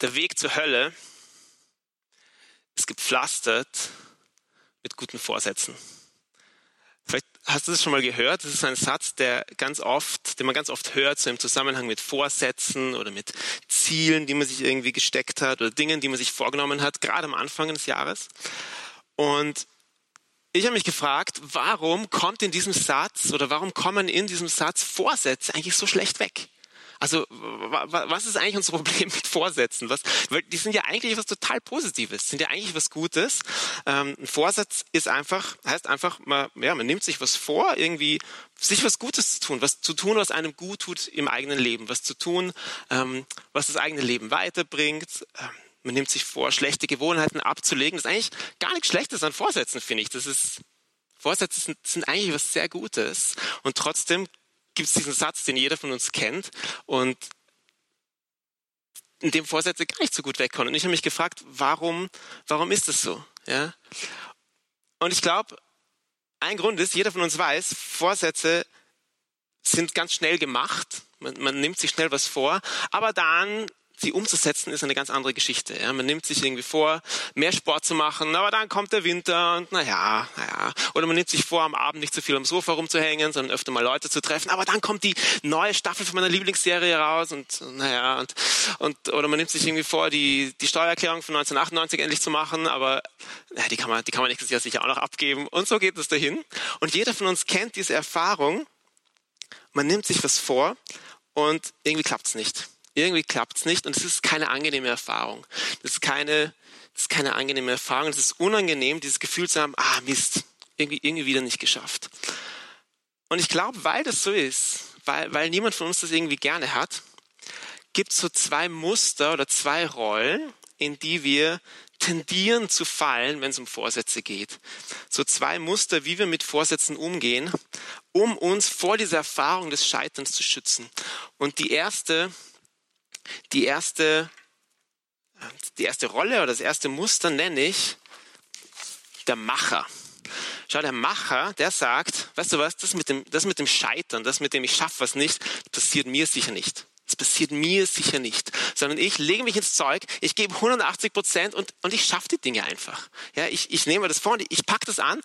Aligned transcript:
der 0.00 0.14
Weg 0.14 0.38
zur 0.38 0.54
Hölle 0.56 0.92
ist 2.76 2.86
gepflastert 2.86 3.90
mit 4.82 4.96
guten 4.96 5.18
Vorsätzen. 5.18 5.74
Vielleicht 7.04 7.26
hast 7.44 7.66
du 7.66 7.72
das 7.72 7.82
schon 7.82 7.92
mal 7.92 8.02
gehört. 8.02 8.44
Das 8.44 8.54
ist 8.54 8.64
ein 8.64 8.76
Satz, 8.76 9.14
der 9.14 9.44
ganz 9.56 9.80
oft, 9.80 10.38
den 10.38 10.46
man 10.46 10.54
ganz 10.54 10.70
oft 10.70 10.94
hört, 10.94 11.18
so 11.18 11.28
im 11.28 11.38
Zusammenhang 11.38 11.86
mit 11.86 12.00
Vorsätzen 12.00 12.94
oder 12.94 13.10
mit 13.10 13.32
Zielen, 13.68 14.26
die 14.26 14.34
man 14.34 14.46
sich 14.46 14.62
irgendwie 14.62 14.92
gesteckt 14.92 15.42
hat 15.42 15.60
oder 15.60 15.70
Dingen, 15.70 16.00
die 16.00 16.08
man 16.08 16.18
sich 16.18 16.32
vorgenommen 16.32 16.80
hat, 16.82 17.00
gerade 17.00 17.24
am 17.24 17.34
Anfang 17.34 17.68
des 17.68 17.86
Jahres. 17.86 18.28
Und 19.16 19.66
ich 20.52 20.64
habe 20.64 20.74
mich 20.74 20.84
gefragt, 20.84 21.40
warum 21.42 22.10
kommt 22.10 22.42
in 22.42 22.50
diesem 22.50 22.72
Satz 22.72 23.32
oder 23.32 23.50
warum 23.50 23.74
kommen 23.74 24.08
in 24.08 24.26
diesem 24.26 24.48
Satz 24.48 24.82
Vorsätze 24.82 25.54
eigentlich 25.54 25.76
so 25.76 25.86
schlecht 25.86 26.20
weg? 26.20 26.48
Also 27.00 27.26
was 27.30 28.26
ist 28.26 28.36
eigentlich 28.36 28.56
unser 28.56 28.72
Problem 28.72 29.10
mit 29.14 29.26
Vorsätzen? 29.26 29.88
Was, 29.88 30.02
weil 30.28 30.42
die 30.42 30.58
sind 30.58 30.74
ja 30.74 30.84
eigentlich 30.84 31.16
was 31.16 31.24
total 31.24 31.60
Positives, 31.62 32.28
sind 32.28 32.40
ja 32.40 32.48
eigentlich 32.48 32.74
was 32.74 32.90
Gutes. 32.90 33.40
Ähm, 33.86 34.14
ein 34.20 34.26
Vorsatz 34.26 34.84
ist 34.92 35.08
einfach, 35.08 35.56
heißt 35.66 35.86
einfach, 35.86 36.18
man, 36.26 36.50
ja, 36.56 36.74
man 36.74 36.84
nimmt 36.84 37.02
sich 37.02 37.20
was 37.22 37.36
vor, 37.36 37.76
irgendwie 37.78 38.18
sich 38.58 38.84
was 38.84 38.98
Gutes 38.98 39.40
zu 39.40 39.40
tun, 39.40 39.62
was 39.62 39.80
zu 39.80 39.94
tun, 39.94 40.16
was 40.16 40.30
einem 40.30 40.54
gut 40.54 40.80
tut 40.80 41.08
im 41.08 41.26
eigenen 41.26 41.58
Leben, 41.58 41.88
was 41.88 42.02
zu 42.02 42.14
tun, 42.14 42.52
ähm, 42.90 43.24
was 43.54 43.68
das 43.68 43.76
eigene 43.76 44.02
Leben 44.02 44.30
weiterbringt. 44.30 45.26
Ähm, 45.38 45.48
man 45.82 45.94
nimmt 45.94 46.10
sich 46.10 46.24
vor, 46.24 46.52
schlechte 46.52 46.86
Gewohnheiten 46.86 47.40
abzulegen. 47.40 47.96
Das 47.96 48.04
ist 48.04 48.10
eigentlich 48.10 48.30
gar 48.58 48.72
nichts 48.74 48.88
Schlechtes 48.88 49.22
an 49.22 49.32
Vorsätzen, 49.32 49.80
finde 49.80 50.02
ich. 50.02 50.10
Das 50.10 50.26
ist 50.26 50.60
Vorsätze 51.18 51.60
sind, 51.60 51.78
sind 51.86 52.08
eigentlich 52.08 52.34
was 52.34 52.52
sehr 52.52 52.68
Gutes. 52.68 53.36
Und 53.62 53.76
trotzdem 53.76 54.26
gibt 54.80 54.88
es 54.88 54.94
diesen 54.94 55.12
Satz, 55.12 55.44
den 55.44 55.56
jeder 55.56 55.76
von 55.76 55.92
uns 55.92 56.10
kennt 56.10 56.50
und 56.86 57.18
in 59.20 59.30
dem 59.30 59.44
Vorsätze 59.44 59.84
gar 59.84 60.00
nicht 60.00 60.14
so 60.14 60.22
gut 60.22 60.38
wegkommen. 60.38 60.68
Und 60.68 60.74
ich 60.74 60.84
habe 60.84 60.90
mich 60.90 61.02
gefragt, 61.02 61.42
warum, 61.44 62.08
warum 62.46 62.72
ist 62.72 62.88
das 62.88 63.02
so? 63.02 63.22
Ja? 63.46 63.74
Und 64.98 65.12
ich 65.12 65.20
glaube, 65.20 65.54
ein 66.40 66.56
Grund 66.56 66.80
ist, 66.80 66.94
jeder 66.94 67.12
von 67.12 67.20
uns 67.20 67.36
weiß, 67.36 67.74
Vorsätze 67.78 68.66
sind 69.62 69.94
ganz 69.94 70.14
schnell 70.14 70.38
gemacht. 70.38 71.02
Man, 71.18 71.34
man 71.38 71.60
nimmt 71.60 71.78
sich 71.78 71.90
schnell 71.90 72.10
was 72.10 72.26
vor, 72.26 72.62
aber 72.90 73.12
dann 73.12 73.66
sie 74.00 74.12
umzusetzen 74.12 74.72
ist 74.72 74.82
eine 74.82 74.94
ganz 74.94 75.10
andere 75.10 75.34
Geschichte. 75.34 75.78
Ja. 75.78 75.92
Man 75.92 76.06
nimmt 76.06 76.24
sich 76.24 76.42
irgendwie 76.42 76.62
vor, 76.62 77.02
mehr 77.34 77.52
Sport 77.52 77.84
zu 77.84 77.94
machen, 77.94 78.34
aber 78.34 78.50
dann 78.50 78.68
kommt 78.68 78.92
der 78.92 79.04
Winter 79.04 79.56
und 79.58 79.72
naja, 79.72 80.28
naja. 80.36 80.72
Oder 80.94 81.06
man 81.06 81.16
nimmt 81.16 81.28
sich 81.28 81.44
vor, 81.44 81.62
am 81.62 81.74
Abend 81.74 82.00
nicht 82.00 82.14
zu 82.14 82.22
viel 82.22 82.36
am 82.36 82.44
Sofa 82.44 82.72
rumzuhängen, 82.72 83.32
sondern 83.32 83.52
öfter 83.52 83.72
mal 83.72 83.84
Leute 83.84 84.08
zu 84.08 84.20
treffen, 84.20 84.50
aber 84.50 84.64
dann 84.64 84.80
kommt 84.80 85.04
die 85.04 85.14
neue 85.42 85.74
Staffel 85.74 86.06
von 86.06 86.14
meiner 86.14 86.28
Lieblingsserie 86.28 86.96
raus 86.96 87.32
und 87.32 87.60
naja, 87.72 88.20
und, 88.20 88.34
und 88.78 89.08
oder 89.10 89.28
man 89.28 89.38
nimmt 89.38 89.50
sich 89.50 89.66
irgendwie 89.66 89.84
vor, 89.84 90.10
die, 90.10 90.54
die 90.60 90.66
Steuererklärung 90.66 91.22
von 91.22 91.36
1998 91.36 92.00
endlich 92.00 92.20
zu 92.20 92.30
machen, 92.30 92.66
aber 92.66 93.02
ja, 93.56 93.68
die, 93.68 93.76
kann 93.76 93.90
man, 93.90 94.02
die 94.04 94.10
kann 94.10 94.22
man 94.22 94.30
nächstes 94.30 94.50
Jahr 94.50 94.60
sicher 94.60 94.82
auch 94.82 94.88
noch 94.88 94.98
abgeben 94.98 95.46
und 95.48 95.68
so 95.68 95.78
geht 95.78 95.98
es 95.98 96.08
dahin. 96.08 96.44
Und 96.80 96.94
jeder 96.94 97.12
von 97.12 97.26
uns 97.26 97.46
kennt 97.46 97.76
diese 97.76 97.94
Erfahrung, 97.94 98.66
man 99.72 99.86
nimmt 99.86 100.06
sich 100.06 100.24
was 100.24 100.38
vor 100.38 100.76
und 101.34 101.72
irgendwie 101.84 102.02
klappt 102.02 102.26
es 102.26 102.34
nicht 102.34 102.68
irgendwie 103.00 103.22
klappt 103.22 103.58
es 103.58 103.64
nicht 103.64 103.86
und 103.86 103.96
es 103.96 104.04
ist 104.04 104.22
keine 104.22 104.50
angenehme 104.50 104.88
Erfahrung. 104.88 105.46
Das 105.82 105.92
ist 105.92 106.00
keine, 106.00 106.54
das 106.94 107.02
ist 107.02 107.08
keine 107.10 107.34
angenehme 107.34 107.70
Erfahrung. 107.70 108.10
Es 108.10 108.18
ist 108.18 108.40
unangenehm, 108.40 109.00
dieses 109.00 109.20
Gefühl 109.20 109.48
zu 109.48 109.60
haben, 109.60 109.74
ah 109.76 110.00
Mist, 110.06 110.44
irgendwie, 110.76 111.00
irgendwie 111.02 111.26
wieder 111.26 111.40
nicht 111.40 111.58
geschafft. 111.58 112.10
Und 113.28 113.38
ich 113.38 113.48
glaube, 113.48 113.84
weil 113.84 114.02
das 114.02 114.22
so 114.22 114.32
ist, 114.32 114.80
weil, 115.04 115.32
weil 115.32 115.50
niemand 115.50 115.74
von 115.74 115.86
uns 115.86 116.00
das 116.00 116.10
irgendwie 116.10 116.36
gerne 116.36 116.74
hat, 116.74 117.02
gibt 117.92 118.12
es 118.12 118.18
so 118.18 118.28
zwei 118.28 118.68
Muster 118.68 119.32
oder 119.32 119.46
zwei 119.46 119.86
Rollen, 119.86 120.52
in 120.78 120.98
die 120.98 121.22
wir 121.22 121.60
tendieren 122.00 122.68
zu 122.68 122.84
fallen, 122.84 123.40
wenn 123.40 123.50
es 123.50 123.58
um 123.58 123.66
Vorsätze 123.66 124.22
geht. 124.22 124.58
So 125.10 125.22
zwei 125.22 125.58
Muster, 125.58 126.04
wie 126.04 126.18
wir 126.18 126.26
mit 126.26 126.42
Vorsätzen 126.42 126.96
umgehen, 126.96 127.52
um 128.12 128.36
uns 128.38 128.68
vor 128.68 128.96
dieser 128.96 129.18
Erfahrung 129.18 129.70
des 129.70 129.86
Scheiterns 129.86 130.32
zu 130.32 130.42
schützen. 130.42 130.88
Und 131.36 131.58
die 131.58 131.70
erste 131.70 132.32
die 133.52 133.64
erste, 133.64 134.30
die 135.78 135.84
erste 135.84 136.06
Rolle 136.06 136.36
oder 136.36 136.48
das 136.48 136.60
erste 136.60 136.88
Muster 136.88 137.30
nenne 137.30 137.60
ich 137.60 137.96
der 139.26 139.36
Macher. 139.36 139.86
Schau, 140.68 140.82
der 140.82 140.92
Macher, 140.92 141.52
der 141.54 141.70
sagt, 141.70 142.28
weißt 142.36 142.52
du 142.52 142.58
was, 142.58 142.76
das 142.76 142.94
mit 142.94 143.08
dem, 143.08 143.24
das 143.30 143.44
mit 143.44 143.58
dem 143.58 143.66
Scheitern, 143.66 144.22
das 144.22 144.40
mit 144.40 144.52
dem 144.52 144.62
ich 144.62 144.76
schaffe 144.76 145.00
was 145.00 145.14
nicht, 145.14 145.40
passiert 145.72 146.06
mir 146.06 146.26
sicher 146.26 146.52
nicht. 146.52 146.86
Das 147.06 147.16
passiert 147.16 147.50
mir 147.50 147.86
sicher 147.88 148.20
nicht, 148.20 148.52
sondern 148.76 148.96
ich 148.96 149.18
lege 149.18 149.42
mich 149.42 149.56
ins 149.56 149.74
Zeug, 149.74 150.04
ich 150.20 150.36
gebe 150.36 150.54
180 150.54 151.12
Prozent 151.12 151.54
und, 151.56 151.74
und 151.82 151.92
ich 151.92 152.04
schaffe 152.04 152.28
die 152.28 152.38
Dinge 152.40 152.62
einfach. 152.62 153.08
Ja, 153.34 153.48
ich, 153.48 153.72
ich 153.72 153.86
nehme 153.86 154.06
das 154.06 154.20
vor 154.20 154.34
und 154.34 154.44
ich 154.48 154.64
packe 154.64 154.86
das 154.86 155.00
an, 155.00 155.20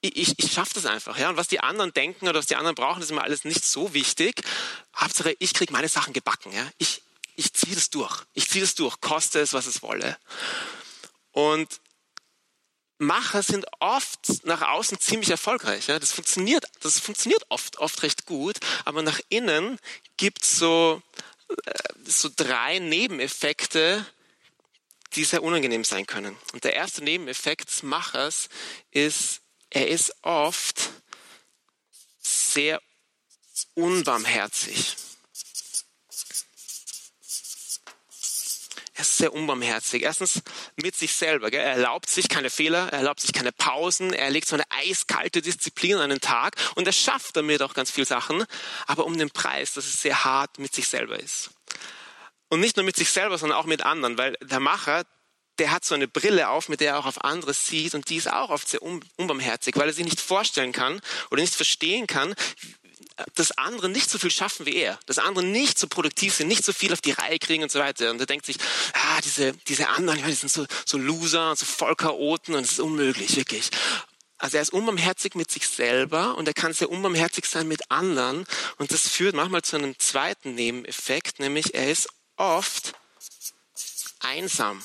ich, 0.00 0.16
ich, 0.16 0.38
ich 0.38 0.52
schaffe 0.52 0.74
das 0.74 0.84
einfach. 0.84 1.16
Ja? 1.16 1.30
Und 1.30 1.36
was 1.36 1.46
die 1.46 1.60
anderen 1.60 1.92
denken 1.92 2.28
oder 2.28 2.40
was 2.40 2.46
die 2.46 2.56
anderen 2.56 2.74
brauchen, 2.74 3.02
ist 3.02 3.12
mir 3.12 3.22
alles 3.22 3.44
nicht 3.44 3.64
so 3.64 3.94
wichtig. 3.94 4.42
Hauptsache, 4.96 5.36
ich 5.38 5.54
kriege 5.54 5.72
meine 5.72 5.88
Sachen 5.88 6.12
gebacken. 6.12 6.52
Ja? 6.52 6.68
Ich, 6.78 7.02
ich 7.36 7.52
ziehe 7.52 7.74
das 7.74 7.90
durch. 7.90 8.24
Ich 8.34 8.48
ziehe 8.48 8.64
das 8.64 8.74
durch, 8.74 9.00
koste 9.00 9.40
es, 9.40 9.52
was 9.52 9.66
es 9.66 9.82
wolle. 9.82 10.18
Und 11.32 11.80
Macher 12.98 13.42
sind 13.42 13.66
oft 13.80 14.44
nach 14.44 14.62
außen 14.62 15.00
ziemlich 15.00 15.30
erfolgreich. 15.30 15.88
Ja? 15.88 15.98
Das 15.98 16.12
funktioniert, 16.12 16.64
das 16.80 17.00
funktioniert 17.00 17.44
oft, 17.48 17.78
oft 17.78 18.02
recht 18.02 18.26
gut, 18.26 18.58
aber 18.84 19.02
nach 19.02 19.20
innen 19.28 19.78
gibt 20.16 20.42
es 20.42 20.58
so, 20.58 21.02
äh, 21.64 21.72
so 22.04 22.30
drei 22.34 22.78
Nebeneffekte, 22.78 24.06
die 25.14 25.24
sehr 25.24 25.42
unangenehm 25.42 25.84
sein 25.84 26.06
können. 26.06 26.38
Und 26.52 26.64
der 26.64 26.74
erste 26.74 27.02
Nebeneffekt 27.02 27.68
des 27.68 27.82
Machers 27.82 28.48
ist, 28.92 29.40
er 29.68 29.88
ist 29.88 30.14
oft 30.22 30.90
sehr 32.20 32.80
unbarmherzig. 33.74 34.96
Er 39.02 39.04
ist 39.04 39.16
sehr 39.16 39.32
unbarmherzig. 39.32 40.04
Erstens 40.04 40.42
mit 40.80 40.94
sich 40.94 41.12
selber. 41.12 41.50
Gell? 41.50 41.60
Er 41.60 41.72
erlaubt 41.72 42.08
sich 42.08 42.28
keine 42.28 42.50
Fehler, 42.50 42.88
er 42.92 42.98
erlaubt 42.98 43.18
sich 43.18 43.32
keine 43.32 43.50
Pausen, 43.50 44.12
er 44.12 44.30
legt 44.30 44.46
so 44.46 44.54
eine 44.54 44.62
eiskalte 44.70 45.42
Disziplin 45.42 45.96
an 45.96 46.10
den 46.10 46.20
Tag 46.20 46.54
und 46.76 46.86
er 46.86 46.92
schafft 46.92 47.36
damit 47.36 47.62
auch 47.62 47.74
ganz 47.74 47.90
viele 47.90 48.06
Sachen, 48.06 48.44
aber 48.86 49.04
um 49.04 49.18
den 49.18 49.30
Preis, 49.30 49.74
dass 49.74 49.86
es 49.86 50.02
sehr 50.02 50.24
hart 50.24 50.60
mit 50.60 50.72
sich 50.72 50.86
selber 50.86 51.18
ist. 51.18 51.50
Und 52.48 52.60
nicht 52.60 52.76
nur 52.76 52.84
mit 52.84 52.94
sich 52.94 53.10
selber, 53.10 53.38
sondern 53.38 53.58
auch 53.58 53.66
mit 53.66 53.82
anderen, 53.82 54.18
weil 54.18 54.36
der 54.40 54.60
Macher, 54.60 55.02
der 55.58 55.72
hat 55.72 55.84
so 55.84 55.96
eine 55.96 56.06
Brille 56.06 56.48
auf, 56.48 56.68
mit 56.68 56.80
der 56.80 56.92
er 56.92 56.98
auch 57.00 57.06
auf 57.06 57.24
andere 57.24 57.54
sieht 57.54 57.96
und 57.96 58.08
die 58.08 58.16
ist 58.16 58.30
auch 58.30 58.50
oft 58.50 58.68
sehr 58.68 58.82
unbarmherzig, 58.82 59.74
weil 59.76 59.88
er 59.88 59.94
sich 59.94 60.04
nicht 60.04 60.20
vorstellen 60.20 60.70
kann 60.70 61.00
oder 61.32 61.40
nicht 61.40 61.56
verstehen 61.56 62.06
kann, 62.06 62.36
dass 63.34 63.52
andere 63.58 63.88
nicht 63.88 64.10
so 64.10 64.18
viel 64.18 64.30
schaffen 64.30 64.66
wie 64.66 64.76
er, 64.76 64.98
dass 65.06 65.18
andere 65.18 65.44
nicht 65.44 65.78
so 65.78 65.86
produktiv 65.86 66.34
sind, 66.34 66.48
nicht 66.48 66.64
so 66.64 66.72
viel 66.72 66.92
auf 66.92 67.00
die 67.00 67.12
Reihe 67.12 67.38
kriegen 67.38 67.62
und 67.62 67.72
so 67.72 67.78
weiter. 67.78 68.10
Und 68.10 68.20
er 68.20 68.26
denkt 68.26 68.46
sich, 68.46 68.56
ah, 68.94 69.20
diese, 69.22 69.52
diese 69.68 69.88
anderen, 69.88 70.24
die 70.24 70.32
sind 70.32 70.50
so, 70.50 70.66
so 70.84 70.98
Loser, 70.98 71.54
so 71.56 71.64
Vollchaoten 71.66 72.54
und 72.54 72.64
es 72.64 72.72
ist 72.72 72.80
unmöglich, 72.80 73.36
wirklich. 73.36 73.70
Also 74.38 74.56
er 74.56 74.62
ist 74.62 74.72
unbarmherzig 74.72 75.36
mit 75.36 75.52
sich 75.52 75.68
selber 75.68 76.36
und 76.36 76.48
er 76.48 76.54
kann 76.54 76.72
sehr 76.72 76.90
unbarmherzig 76.90 77.46
sein 77.46 77.68
mit 77.68 77.90
anderen. 77.92 78.44
Und 78.76 78.90
das 78.90 79.08
führt 79.08 79.36
manchmal 79.36 79.62
zu 79.62 79.76
einem 79.76 79.96
zweiten 80.00 80.56
Nebeneffekt, 80.56 81.38
nämlich 81.38 81.74
er 81.74 81.90
ist 81.90 82.08
oft 82.36 82.94
einsam. 84.18 84.82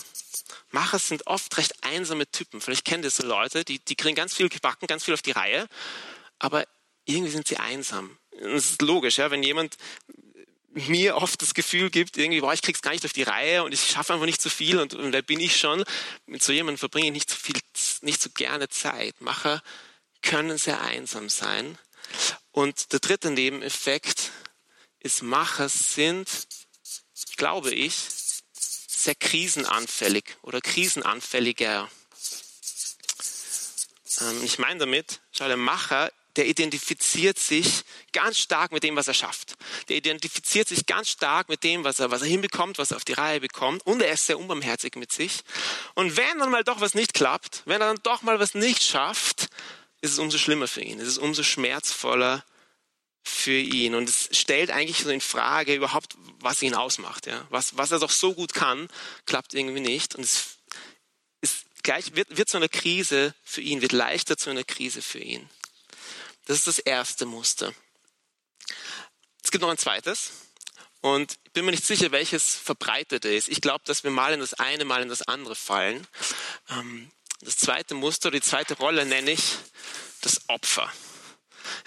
Macher 0.70 1.00
sind 1.00 1.26
oft 1.26 1.58
recht 1.58 1.74
einsame 1.84 2.30
Typen. 2.30 2.62
Vielleicht 2.62 2.86
kennt 2.86 3.04
ihr 3.04 3.10
so 3.10 3.26
Leute, 3.26 3.64
die, 3.64 3.80
die 3.80 3.96
kriegen 3.96 4.16
ganz 4.16 4.36
viel 4.36 4.50
gebacken, 4.50 4.86
ganz 4.86 5.06
viel 5.06 5.16
auf 5.16 5.22
die 5.22 5.32
Reihe, 5.32 5.68
aber 6.40 6.68
irgendwie 7.06 7.32
sind 7.32 7.48
sie 7.48 7.58
einsam. 7.58 8.18
Das 8.42 8.72
ist 8.72 8.82
logisch, 8.82 9.18
ja, 9.18 9.32
wenn 9.32 9.44
jemand 9.44 9.78
mir 10.86 11.16
oft 11.16 11.42
das 11.42 11.54
Gefühl 11.54 11.90
gibt, 11.90 12.18
irgendwie, 12.18 12.42
boah, 12.42 12.54
ich 12.54 12.62
krieg's 12.62 12.82
gar 12.82 12.92
nicht 12.92 13.06
auf 13.06 13.14
die 13.14 13.24
Reihe 13.24 13.64
und 13.64 13.74
ich 13.74 13.82
schaffe 13.82 14.14
einfach 14.14 14.26
nicht 14.26 14.42
so 14.42 14.50
viel 14.50 14.80
und, 14.80 14.94
und 14.94 15.12
da 15.12 15.22
bin 15.22 15.40
ich 15.40 15.58
schon. 15.58 15.84
Mit 16.26 16.44
so 16.44 16.54
jemandem 16.54 16.78
verbringe 16.78 17.08
ich 17.08 17.14
nicht 17.14 17.30
so 17.30 17.36
viel, 17.36 17.60
nicht 18.02 18.22
so 18.22 18.30
gerne 18.30 18.70
Zeit. 18.70 19.20
Macher 19.20 19.62
können 20.22 20.58
sehr 20.58 20.82
einsam 20.82 21.30
sein. 21.30 21.78
Und 22.52 22.94
der 22.94 23.00
dritte 23.00 23.32
Nebeneffekt 23.32 24.32
ist, 25.00 25.24
Macher 25.24 25.70
sind, 25.70 26.30
glaube 27.38 27.74
ich, 27.74 27.96
sehr 28.54 29.16
krisenanfällig 29.16 30.38
oder 30.42 30.62
krisenanfälliger. 30.62 31.90
Ähm, 34.22 34.44
ich 34.44 34.60
meine 34.60 34.80
damit, 34.80 35.22
schau, 35.32 35.48
der 35.48 35.58
Macher 35.58 36.12
der 36.38 36.46
identifiziert 36.46 37.40
sich 37.40 37.84
ganz 38.14 38.38
stark 38.38 38.72
mit 38.72 38.84
dem, 38.84 38.96
was 38.96 39.08
er 39.08 39.14
schafft. 39.14 39.56
Der 39.90 39.98
identifiziert 39.98 40.68
sich 40.68 40.86
ganz 40.86 41.10
stark 41.10 41.50
mit 41.50 41.64
dem, 41.64 41.84
was 41.84 42.00
er, 42.00 42.12
was 42.12 42.22
er 42.22 42.28
hinbekommt, 42.28 42.78
was 42.78 42.92
er 42.92 42.98
auf 42.98 43.06
die 43.06 43.14
Reihe 43.14 43.42
bekommt. 43.42 43.86
Und 43.86 44.02
er 44.02 44.14
ist 44.14 44.28
sehr 44.28 44.40
unbarmherzig 44.40 44.96
mit 44.96 45.12
sich. 45.12 45.42
Und 45.96 46.16
wenn 46.16 46.40
dann 46.40 46.52
mal 46.52 46.64
doch 46.64 46.80
was 46.80 46.94
nicht 46.94 47.14
klappt, 47.14 47.64
wenn 47.66 47.82
er 47.82 47.88
dann 47.88 48.04
doch 48.04 48.22
mal 48.22 48.40
was 48.40 48.54
nicht 48.54 48.84
schafft, 48.84 49.48
ist 50.02 50.14
es 50.14 50.20
umso 50.20 50.38
schlimmer 50.38 50.68
für 50.68 50.82
ihn. 50.82 51.00
Es 51.00 51.08
ist 51.08 51.18
umso 51.18 51.44
schmerzvoller 51.44 52.46
für 53.24 53.58
ihn. 53.58 53.96
Und 53.96 54.08
es 54.08 54.30
stellt 54.32 54.70
eigentlich 54.72 55.00
so 55.00 55.10
in 55.10 55.22
Frage 55.22 55.74
überhaupt, 55.74 56.16
was 56.40 56.62
ihn 56.62 56.76
ausmacht. 56.76 57.26
Ja? 57.26 57.46
Was, 57.50 57.78
was 57.78 57.92
er 57.92 58.00
doch 58.00 58.12
so 58.12 58.34
gut 58.34 58.54
kann, 58.54 58.88
klappt 59.26 59.54
irgendwie 59.56 59.82
nicht. 59.82 60.16
Und 60.16 60.24
es 60.24 60.58
ist 61.42 61.66
gleich, 61.84 62.16
wird, 62.16 62.38
wird 62.38 62.48
zu 62.48 62.58
einer 62.58 62.70
Krise 62.70 63.34
für 63.44 63.62
ihn, 63.62 63.82
wird 63.82 63.92
leichter 63.92 64.38
zu 64.38 64.52
einer 64.52 64.64
Krise 64.64 65.02
für 65.02 65.20
ihn. 65.20 65.50
Das 66.48 66.58
ist 66.58 66.68
das 66.68 66.80
erste 66.80 67.26
Muster. 67.26 67.74
Es 69.44 69.52
gibt 69.52 69.62
noch 69.62 69.70
ein 69.70 69.78
zweites. 69.78 70.32
Und 71.02 71.38
ich 71.44 71.52
bin 71.52 71.66
mir 71.66 71.72
nicht 71.72 71.86
sicher, 71.86 72.12
welches 72.12 72.56
verbreitete 72.56 73.28
ist. 73.28 73.50
Ich 73.50 73.60
glaube, 73.60 73.84
dass 73.86 74.06
wir 74.06 74.12
mal 74.12 74.34
in 74.34 74.40
das 74.40 74.54
eine, 74.54 74.86
mal 74.86 75.02
in 75.02 75.10
das 75.10 75.22
andere 75.24 75.56
fallen. 75.56 76.08
Ähm, 76.70 77.12
das 77.42 77.58
zweite 77.58 77.96
Muster, 77.96 78.32
die 78.32 78.42
zweite 78.42 78.76
Rolle 78.78 79.06
nenne 79.06 79.32
ich 79.32 79.44
das 80.22 80.50
Opfer. 80.50 80.92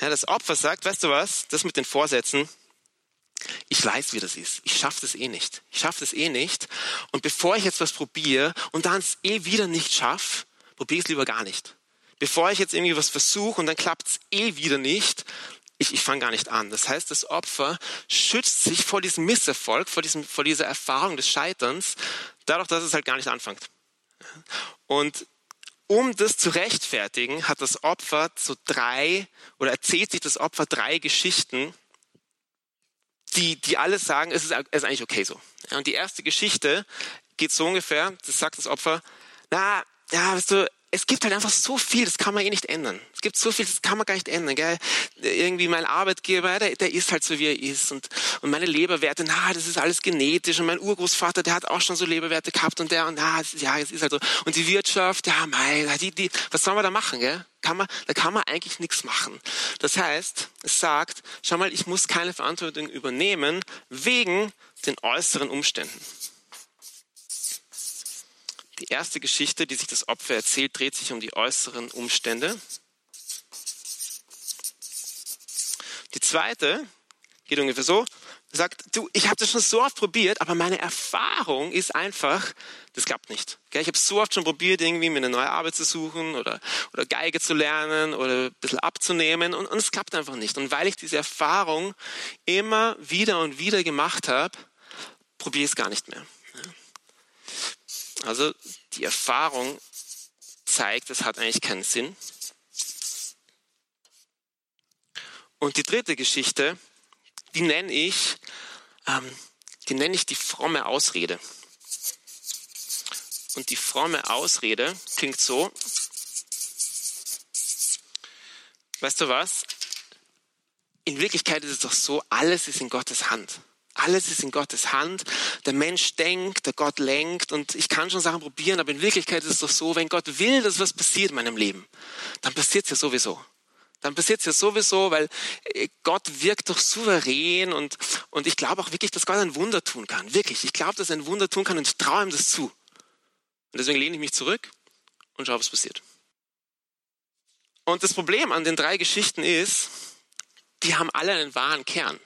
Ja, 0.01 0.11
das 0.11 0.29
Opfer 0.29 0.55
sagt, 0.55 0.85
weißt 0.85 1.05
du 1.05 1.09
was, 1.09 1.49
das 1.49 1.65
mit 1.65 1.77
den 1.77 1.87
Vorsätzen, 1.87 2.47
ich 3.71 3.83
weiß, 3.83 4.13
wie 4.13 4.21
das 4.21 4.37
ist. 4.37 4.61
Ich 4.65 4.77
schaffe 4.79 5.01
das 5.01 5.15
eh 5.15 5.29
nicht. 5.29 5.63
Ich 5.71 5.81
schaffe 5.81 6.01
das 6.01 6.13
eh 6.13 6.29
nicht. 6.29 6.69
Und 7.13 7.23
bevor 7.23 7.57
ich 7.57 7.65
jetzt 7.65 7.81
was 7.81 7.93
probiere 7.93 8.53
und 8.73 8.85
dann 8.85 8.99
es 8.99 9.17
eh 9.23 9.45
wieder 9.47 9.67
nicht 9.67 9.95
schaffe, 9.95 10.45
probiere 10.77 10.99
ich 10.99 11.05
es 11.07 11.09
lieber 11.09 11.25
gar 11.25 11.45
nicht. 11.45 11.77
Bevor 12.21 12.53
ich 12.53 12.61
jetzt 12.61 12.75
irgendwie 12.75 12.97
was 12.97 13.09
versuche 13.09 13.61
und 13.61 13.67
dann 13.67 13.75
klappt 13.75 14.07
es 14.07 14.21
eh 14.31 14.55
wieder 14.57 14.79
nicht, 14.79 15.25
ich, 15.79 15.95
ich 15.95 16.03
fange 16.03 16.21
gar 16.21 16.31
nicht 16.31 16.51
an. 16.51 16.69
Das 16.69 16.89
heißt, 16.89 17.11
das 17.11 17.29
Opfer 17.29 17.79
schützt 18.07 18.63
sich 18.65 18.85
vor 18.85 19.01
diesem 19.01 19.25
Misserfolg, 19.25 19.89
vor, 19.89 20.03
diesem, 20.03 20.23
vor 20.23 20.45
dieser 20.45 20.67
Erfahrung 20.67 21.17
des 21.17 21.27
Scheiterns, 21.27 21.97
dadurch, 22.45 22.69
dass 22.69 22.85
es 22.85 22.93
halt 22.93 23.07
gar 23.07 23.17
nicht 23.17 23.29
anfängt. 23.29 23.71
Und 24.87 25.27
um 25.87 26.15
das 26.15 26.37
zu 26.37 26.51
rechtfertigen, 26.51 27.49
hat 27.49 27.63
das 27.63 27.83
Opfer 27.83 28.31
so 28.37 28.55
drei 28.67 29.27
oder 29.59 29.71
erzählt 29.71 30.11
sich 30.11 30.21
das 30.21 30.39
Opfer 30.39 30.67
drei 30.67 30.99
Geschichten, 30.99 31.75
die, 33.35 33.57
die 33.57 33.79
alle 33.79 33.99
sagen, 33.99 34.33
es 34.33 34.45
ist, 34.45 34.53
es 34.53 34.65
ist 34.71 34.85
eigentlich 34.85 35.03
okay 35.03 35.25
so. 35.25 35.41
Und 35.71 35.87
die 35.87 35.95
erste 35.95 36.23
Geschichte 36.23 36.85
geht 37.39 37.53
so 37.53 37.67
ungefähr, 37.67 38.13
das 38.27 38.39
sagt 38.39 38.59
das 38.59 38.67
Opfer, 38.67 39.03
na, 39.51 39.83
ja, 40.13 40.35
weißt 40.35 40.51
du, 40.51 40.71
es 40.93 41.07
gibt 41.07 41.23
halt 41.23 41.33
einfach 41.33 41.51
so 41.51 41.79
viel, 41.79 42.05
das 42.05 42.19
kann 42.19 42.35
man 42.35 42.45
eh 42.45 42.51
nicht 42.51 42.67
ändern. 42.67 42.99
Es 43.15 43.21
gibt 43.21 43.37
so 43.37 43.53
viel, 43.53 43.65
das 43.65 43.81
kann 43.81 43.97
man 43.97 44.05
gar 44.05 44.15
nicht 44.15 44.29
ändern. 44.29 44.57
Gell? 44.57 44.77
Irgendwie 45.23 45.69
mein 45.69 45.85
Arbeitgeber, 45.85 46.59
der, 46.59 46.75
der 46.75 46.93
ist 46.93 47.13
halt 47.13 47.23
so, 47.23 47.39
wie 47.39 47.47
er 47.47 47.59
ist. 47.59 47.93
Und, 47.93 48.09
und 48.41 48.51
meine 48.51 48.67
Leberwerte, 48.67 49.23
na, 49.25 49.53
das 49.53 49.69
ist 49.69 49.79
alles 49.79 50.03
genetisch. 50.03 50.59
Und 50.59 50.67
mein 50.67 50.81
Urgroßvater, 50.81 51.45
der 51.45 51.55
hat 51.55 51.67
auch 51.67 51.81
schon 51.81 51.95
so 51.95 52.07
Leberwerte 52.07 52.51
gehabt. 52.51 52.81
Und 52.81 52.91
der, 52.91 53.07
und 53.07 53.15
na, 53.15 53.41
ja, 53.59 53.79
es 53.79 53.93
ist 53.93 54.03
halt 54.03 54.11
so. 54.11 54.19
Und 54.45 54.57
die 54.57 54.67
Wirtschaft, 54.67 55.29
ja, 55.29 55.47
mei, 55.47 55.87
die, 56.01 56.11
die, 56.11 56.31
was 56.51 56.65
soll 56.65 56.75
man 56.75 56.83
da 56.83 56.91
machen? 56.91 57.21
Gell? 57.21 57.45
Kann 57.63 57.77
man, 57.77 57.87
da 58.07 58.15
kann 58.15 58.35
man 58.35 58.43
eigentlich 58.45 58.81
nichts 58.81 59.05
machen. 59.05 59.39
Das 59.79 59.97
heißt, 59.97 60.49
es 60.63 60.81
sagt, 60.81 61.23
schau 61.43 61.57
mal, 61.57 61.73
ich 61.73 61.87
muss 61.87 62.09
keine 62.09 62.33
Verantwortung 62.33 62.89
übernehmen 62.89 63.61
wegen 63.91 64.53
den 64.87 64.97
äußeren 65.03 65.51
Umständen. 65.51 66.01
Die 68.81 68.87
erste 68.87 69.21
Geschichte, 69.21 69.67
die 69.67 69.75
sich 69.75 69.89
das 69.89 70.09
Opfer 70.09 70.37
erzählt, 70.37 70.79
dreht 70.79 70.95
sich 70.95 71.13
um 71.13 71.21
die 71.21 71.35
äußeren 71.35 71.91
Umstände. 71.91 72.59
Die 76.15 76.21
zweite 76.21 76.87
geht 77.45 77.59
ungefähr 77.59 77.85
so, 77.85 78.07
sagt, 78.53 78.97
du, 78.97 79.09
ich 79.13 79.27
habe 79.27 79.37
das 79.37 79.51
schon 79.51 79.61
so 79.61 79.83
oft 79.83 79.97
probiert, 79.97 80.41
aber 80.41 80.55
meine 80.55 80.79
Erfahrung 80.79 81.73
ist 81.73 81.95
einfach, 81.95 82.53
das 82.95 83.05
klappt 83.05 83.29
nicht. 83.29 83.59
Ich 83.73 83.87
habe 83.87 83.99
so 83.99 84.21
oft 84.21 84.35
schon 84.35 84.45
probiert, 84.45 84.81
irgendwie 84.81 85.11
mir 85.11 85.19
eine 85.19 85.29
neue 85.29 85.51
Arbeit 85.51 85.75
zu 85.75 85.85
suchen 85.85 86.35
oder, 86.35 86.59
oder 86.93 87.07
Geige 87.07 87.39
zu 87.39 87.55
lernen 87.55 88.15
oder 88.15 88.47
ein 88.47 88.55
bisschen 88.61 88.79
abzunehmen 88.79 89.55
und, 89.55 89.67
und 89.67 89.79
es 89.79 89.91
klappt 89.91 90.15
einfach 90.15 90.37
nicht. 90.37 90.59
Und 90.59 90.71
weil 90.71 90.87
ich 90.87 90.97
diese 90.97 91.19
Erfahrung 91.19 91.95
immer 92.47 92.97
wieder 92.99 93.41
und 93.41 93.59
wieder 93.59 93.85
gemacht 93.85 94.27
habe, 94.29 94.57
probiere 95.39 95.65
ich 95.65 95.71
es 95.71 95.77
gar 95.77 95.89
nicht 95.89 96.09
mehr. 96.09 96.25
Also 98.25 98.53
die 98.93 99.05
Erfahrung 99.05 99.81
zeigt, 100.65 101.11
es 101.11 101.23
hat 101.23 101.39
eigentlich 101.39 101.61
keinen 101.61 101.83
Sinn. 101.83 102.17
Und 105.59 105.77
die 105.77 105.83
dritte 105.83 106.17
Geschichte, 106.17 106.79
die 107.55 107.63
nenne 107.63 107.93
ich, 107.93 108.37
ähm, 109.07 109.39
die 109.89 109.95
nenne 109.95 110.15
ich 110.15 110.27
die 110.27 110.35
fromme 110.35 110.87
Ausrede. 110.87 111.39
Und 113.55 113.71
die 113.71 113.77
fromme 113.77 114.31
Ausrede 114.31 114.97
klingt 115.17 115.41
so, 115.41 115.73
weißt 119.01 119.21
du 119.21 119.29
was? 119.29 119.65
In 121.05 121.19
Wirklichkeit 121.19 121.65
ist 121.65 121.73
es 121.73 121.79
doch 121.81 121.93
so, 121.93 122.23
alles 122.29 122.69
ist 122.69 122.81
in 122.81 122.89
Gottes 122.89 123.31
Hand. 123.31 123.61
Alles 124.03 124.29
ist 124.29 124.43
in 124.43 124.51
Gottes 124.51 124.93
Hand. 124.93 125.25
Der 125.67 125.73
Mensch 125.73 126.17
denkt, 126.17 126.67
der 126.67 126.73
Gott 126.73 126.99
lenkt 126.99 127.53
und 127.53 127.75
ich 127.75 127.89
kann 127.89 128.11
schon 128.11 128.21
Sachen 128.21 128.41
probieren, 128.41 128.81
aber 128.81 128.93
in 128.93 129.03
Wirklichkeit 129.03 129.45
ist 129.45 129.51
es 129.51 129.59
doch 129.59 129.69
so, 129.69 129.95
wenn 129.95 130.09
Gott 130.09 130.39
will, 130.39 130.63
dass 130.63 130.79
was 130.79 130.93
passiert 130.93 131.31
in 131.31 131.37
meinem 131.37 131.57
Leben, 131.57 131.87
dann 132.41 132.55
passiert 132.55 132.85
es 132.85 132.91
ja 132.91 132.97
sowieso. 132.97 133.43
Dann 134.01 134.15
passiert 134.15 134.41
es 134.41 134.47
ja 134.47 134.53
sowieso, 134.53 135.11
weil 135.11 135.29
äh, 135.65 135.89
Gott 136.03 136.43
wirkt 136.43 136.71
doch 136.71 136.79
souverän 136.79 137.73
und, 137.75 137.97
und 138.31 138.47
ich 138.47 138.57
glaube 138.57 138.81
auch 138.81 138.93
wirklich, 138.93 139.11
dass 139.11 139.27
Gott 139.27 139.37
ein 139.37 139.55
Wunder 139.55 139.85
tun 139.85 140.07
kann. 140.07 140.33
Wirklich. 140.33 140.65
Ich 140.65 140.73
glaube, 140.73 140.95
dass 140.95 141.11
er 141.11 141.17
ein 141.17 141.27
Wunder 141.27 141.51
tun 141.51 141.65
kann 141.65 141.77
und 141.77 141.87
ich 141.87 141.97
traue 141.97 142.23
ihm 142.23 142.31
das 142.31 142.49
zu. 142.49 142.65
Und 142.65 143.79
deswegen 143.79 143.99
lehne 143.99 144.17
ich 144.17 144.21
mich 144.21 144.33
zurück 144.33 144.71
und 145.37 145.47
schaue, 145.47 145.59
was 145.59 145.69
passiert. 145.69 146.03
Und 147.85 148.03
das 148.03 148.15
Problem 148.15 148.53
an 148.53 148.65
den 148.65 148.77
drei 148.77 148.97
Geschichten 148.97 149.43
ist, 149.43 149.91
die 150.83 150.97
haben 150.97 151.11
alle 151.11 151.33
einen 151.33 151.55
wahren 151.55 151.85
Kern 151.85 152.19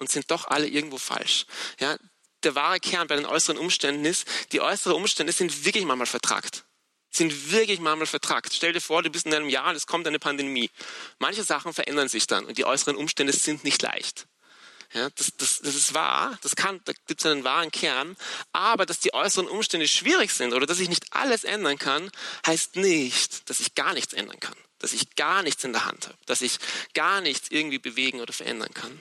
und 0.00 0.10
sind 0.10 0.30
doch 0.30 0.48
alle 0.48 0.66
irgendwo 0.66 0.98
falsch. 0.98 1.46
Ja, 1.78 1.96
der 2.42 2.54
wahre 2.54 2.80
Kern 2.80 3.06
bei 3.06 3.16
den 3.16 3.26
äußeren 3.26 3.58
Umständen 3.58 4.04
ist, 4.04 4.26
die 4.52 4.60
äußeren 4.60 4.96
Umstände 4.96 5.32
sind 5.32 5.64
wirklich 5.64 5.84
manchmal 5.84 6.06
vertragt. 6.06 6.64
Sind 7.12 7.52
wirklich 7.52 7.80
manchmal 7.80 8.06
vertragt. 8.06 8.52
Stell 8.54 8.72
dir 8.72 8.80
vor, 8.80 9.02
du 9.02 9.10
bist 9.10 9.26
in 9.26 9.34
einem 9.34 9.48
Jahr, 9.48 9.74
es 9.74 9.86
kommt 9.86 10.06
eine 10.06 10.18
Pandemie. 10.18 10.70
Manche 11.18 11.44
Sachen 11.44 11.72
verändern 11.72 12.08
sich 12.08 12.26
dann 12.26 12.44
und 12.46 12.56
die 12.56 12.64
äußeren 12.64 12.96
Umstände 12.96 13.32
sind 13.32 13.64
nicht 13.64 13.82
leicht. 13.82 14.26
Ja, 14.92 15.08
das, 15.10 15.30
das, 15.36 15.60
das 15.60 15.76
ist 15.76 15.94
wahr, 15.94 16.36
das 16.42 16.56
kann, 16.56 16.80
da 16.84 16.92
gibt 17.06 17.20
es 17.20 17.26
einen 17.26 17.44
wahren 17.44 17.70
Kern. 17.70 18.16
Aber 18.52 18.86
dass 18.86 19.00
die 19.00 19.12
äußeren 19.12 19.48
Umstände 19.48 19.86
schwierig 19.86 20.32
sind 20.32 20.52
oder 20.52 20.66
dass 20.66 20.80
ich 20.80 20.88
nicht 20.88 21.12
alles 21.12 21.44
ändern 21.44 21.78
kann, 21.78 22.10
heißt 22.46 22.76
nicht, 22.76 23.48
dass 23.50 23.60
ich 23.60 23.74
gar 23.74 23.92
nichts 23.92 24.14
ändern 24.14 24.40
kann. 24.40 24.56
Dass 24.78 24.92
ich 24.92 25.14
gar 25.14 25.42
nichts 25.42 25.62
in 25.62 25.72
der 25.72 25.84
Hand 25.84 26.06
habe. 26.06 26.18
Dass 26.26 26.40
ich 26.40 26.58
gar 26.94 27.20
nichts 27.20 27.48
irgendwie 27.50 27.78
bewegen 27.78 28.20
oder 28.20 28.32
verändern 28.32 28.72
kann 28.72 29.00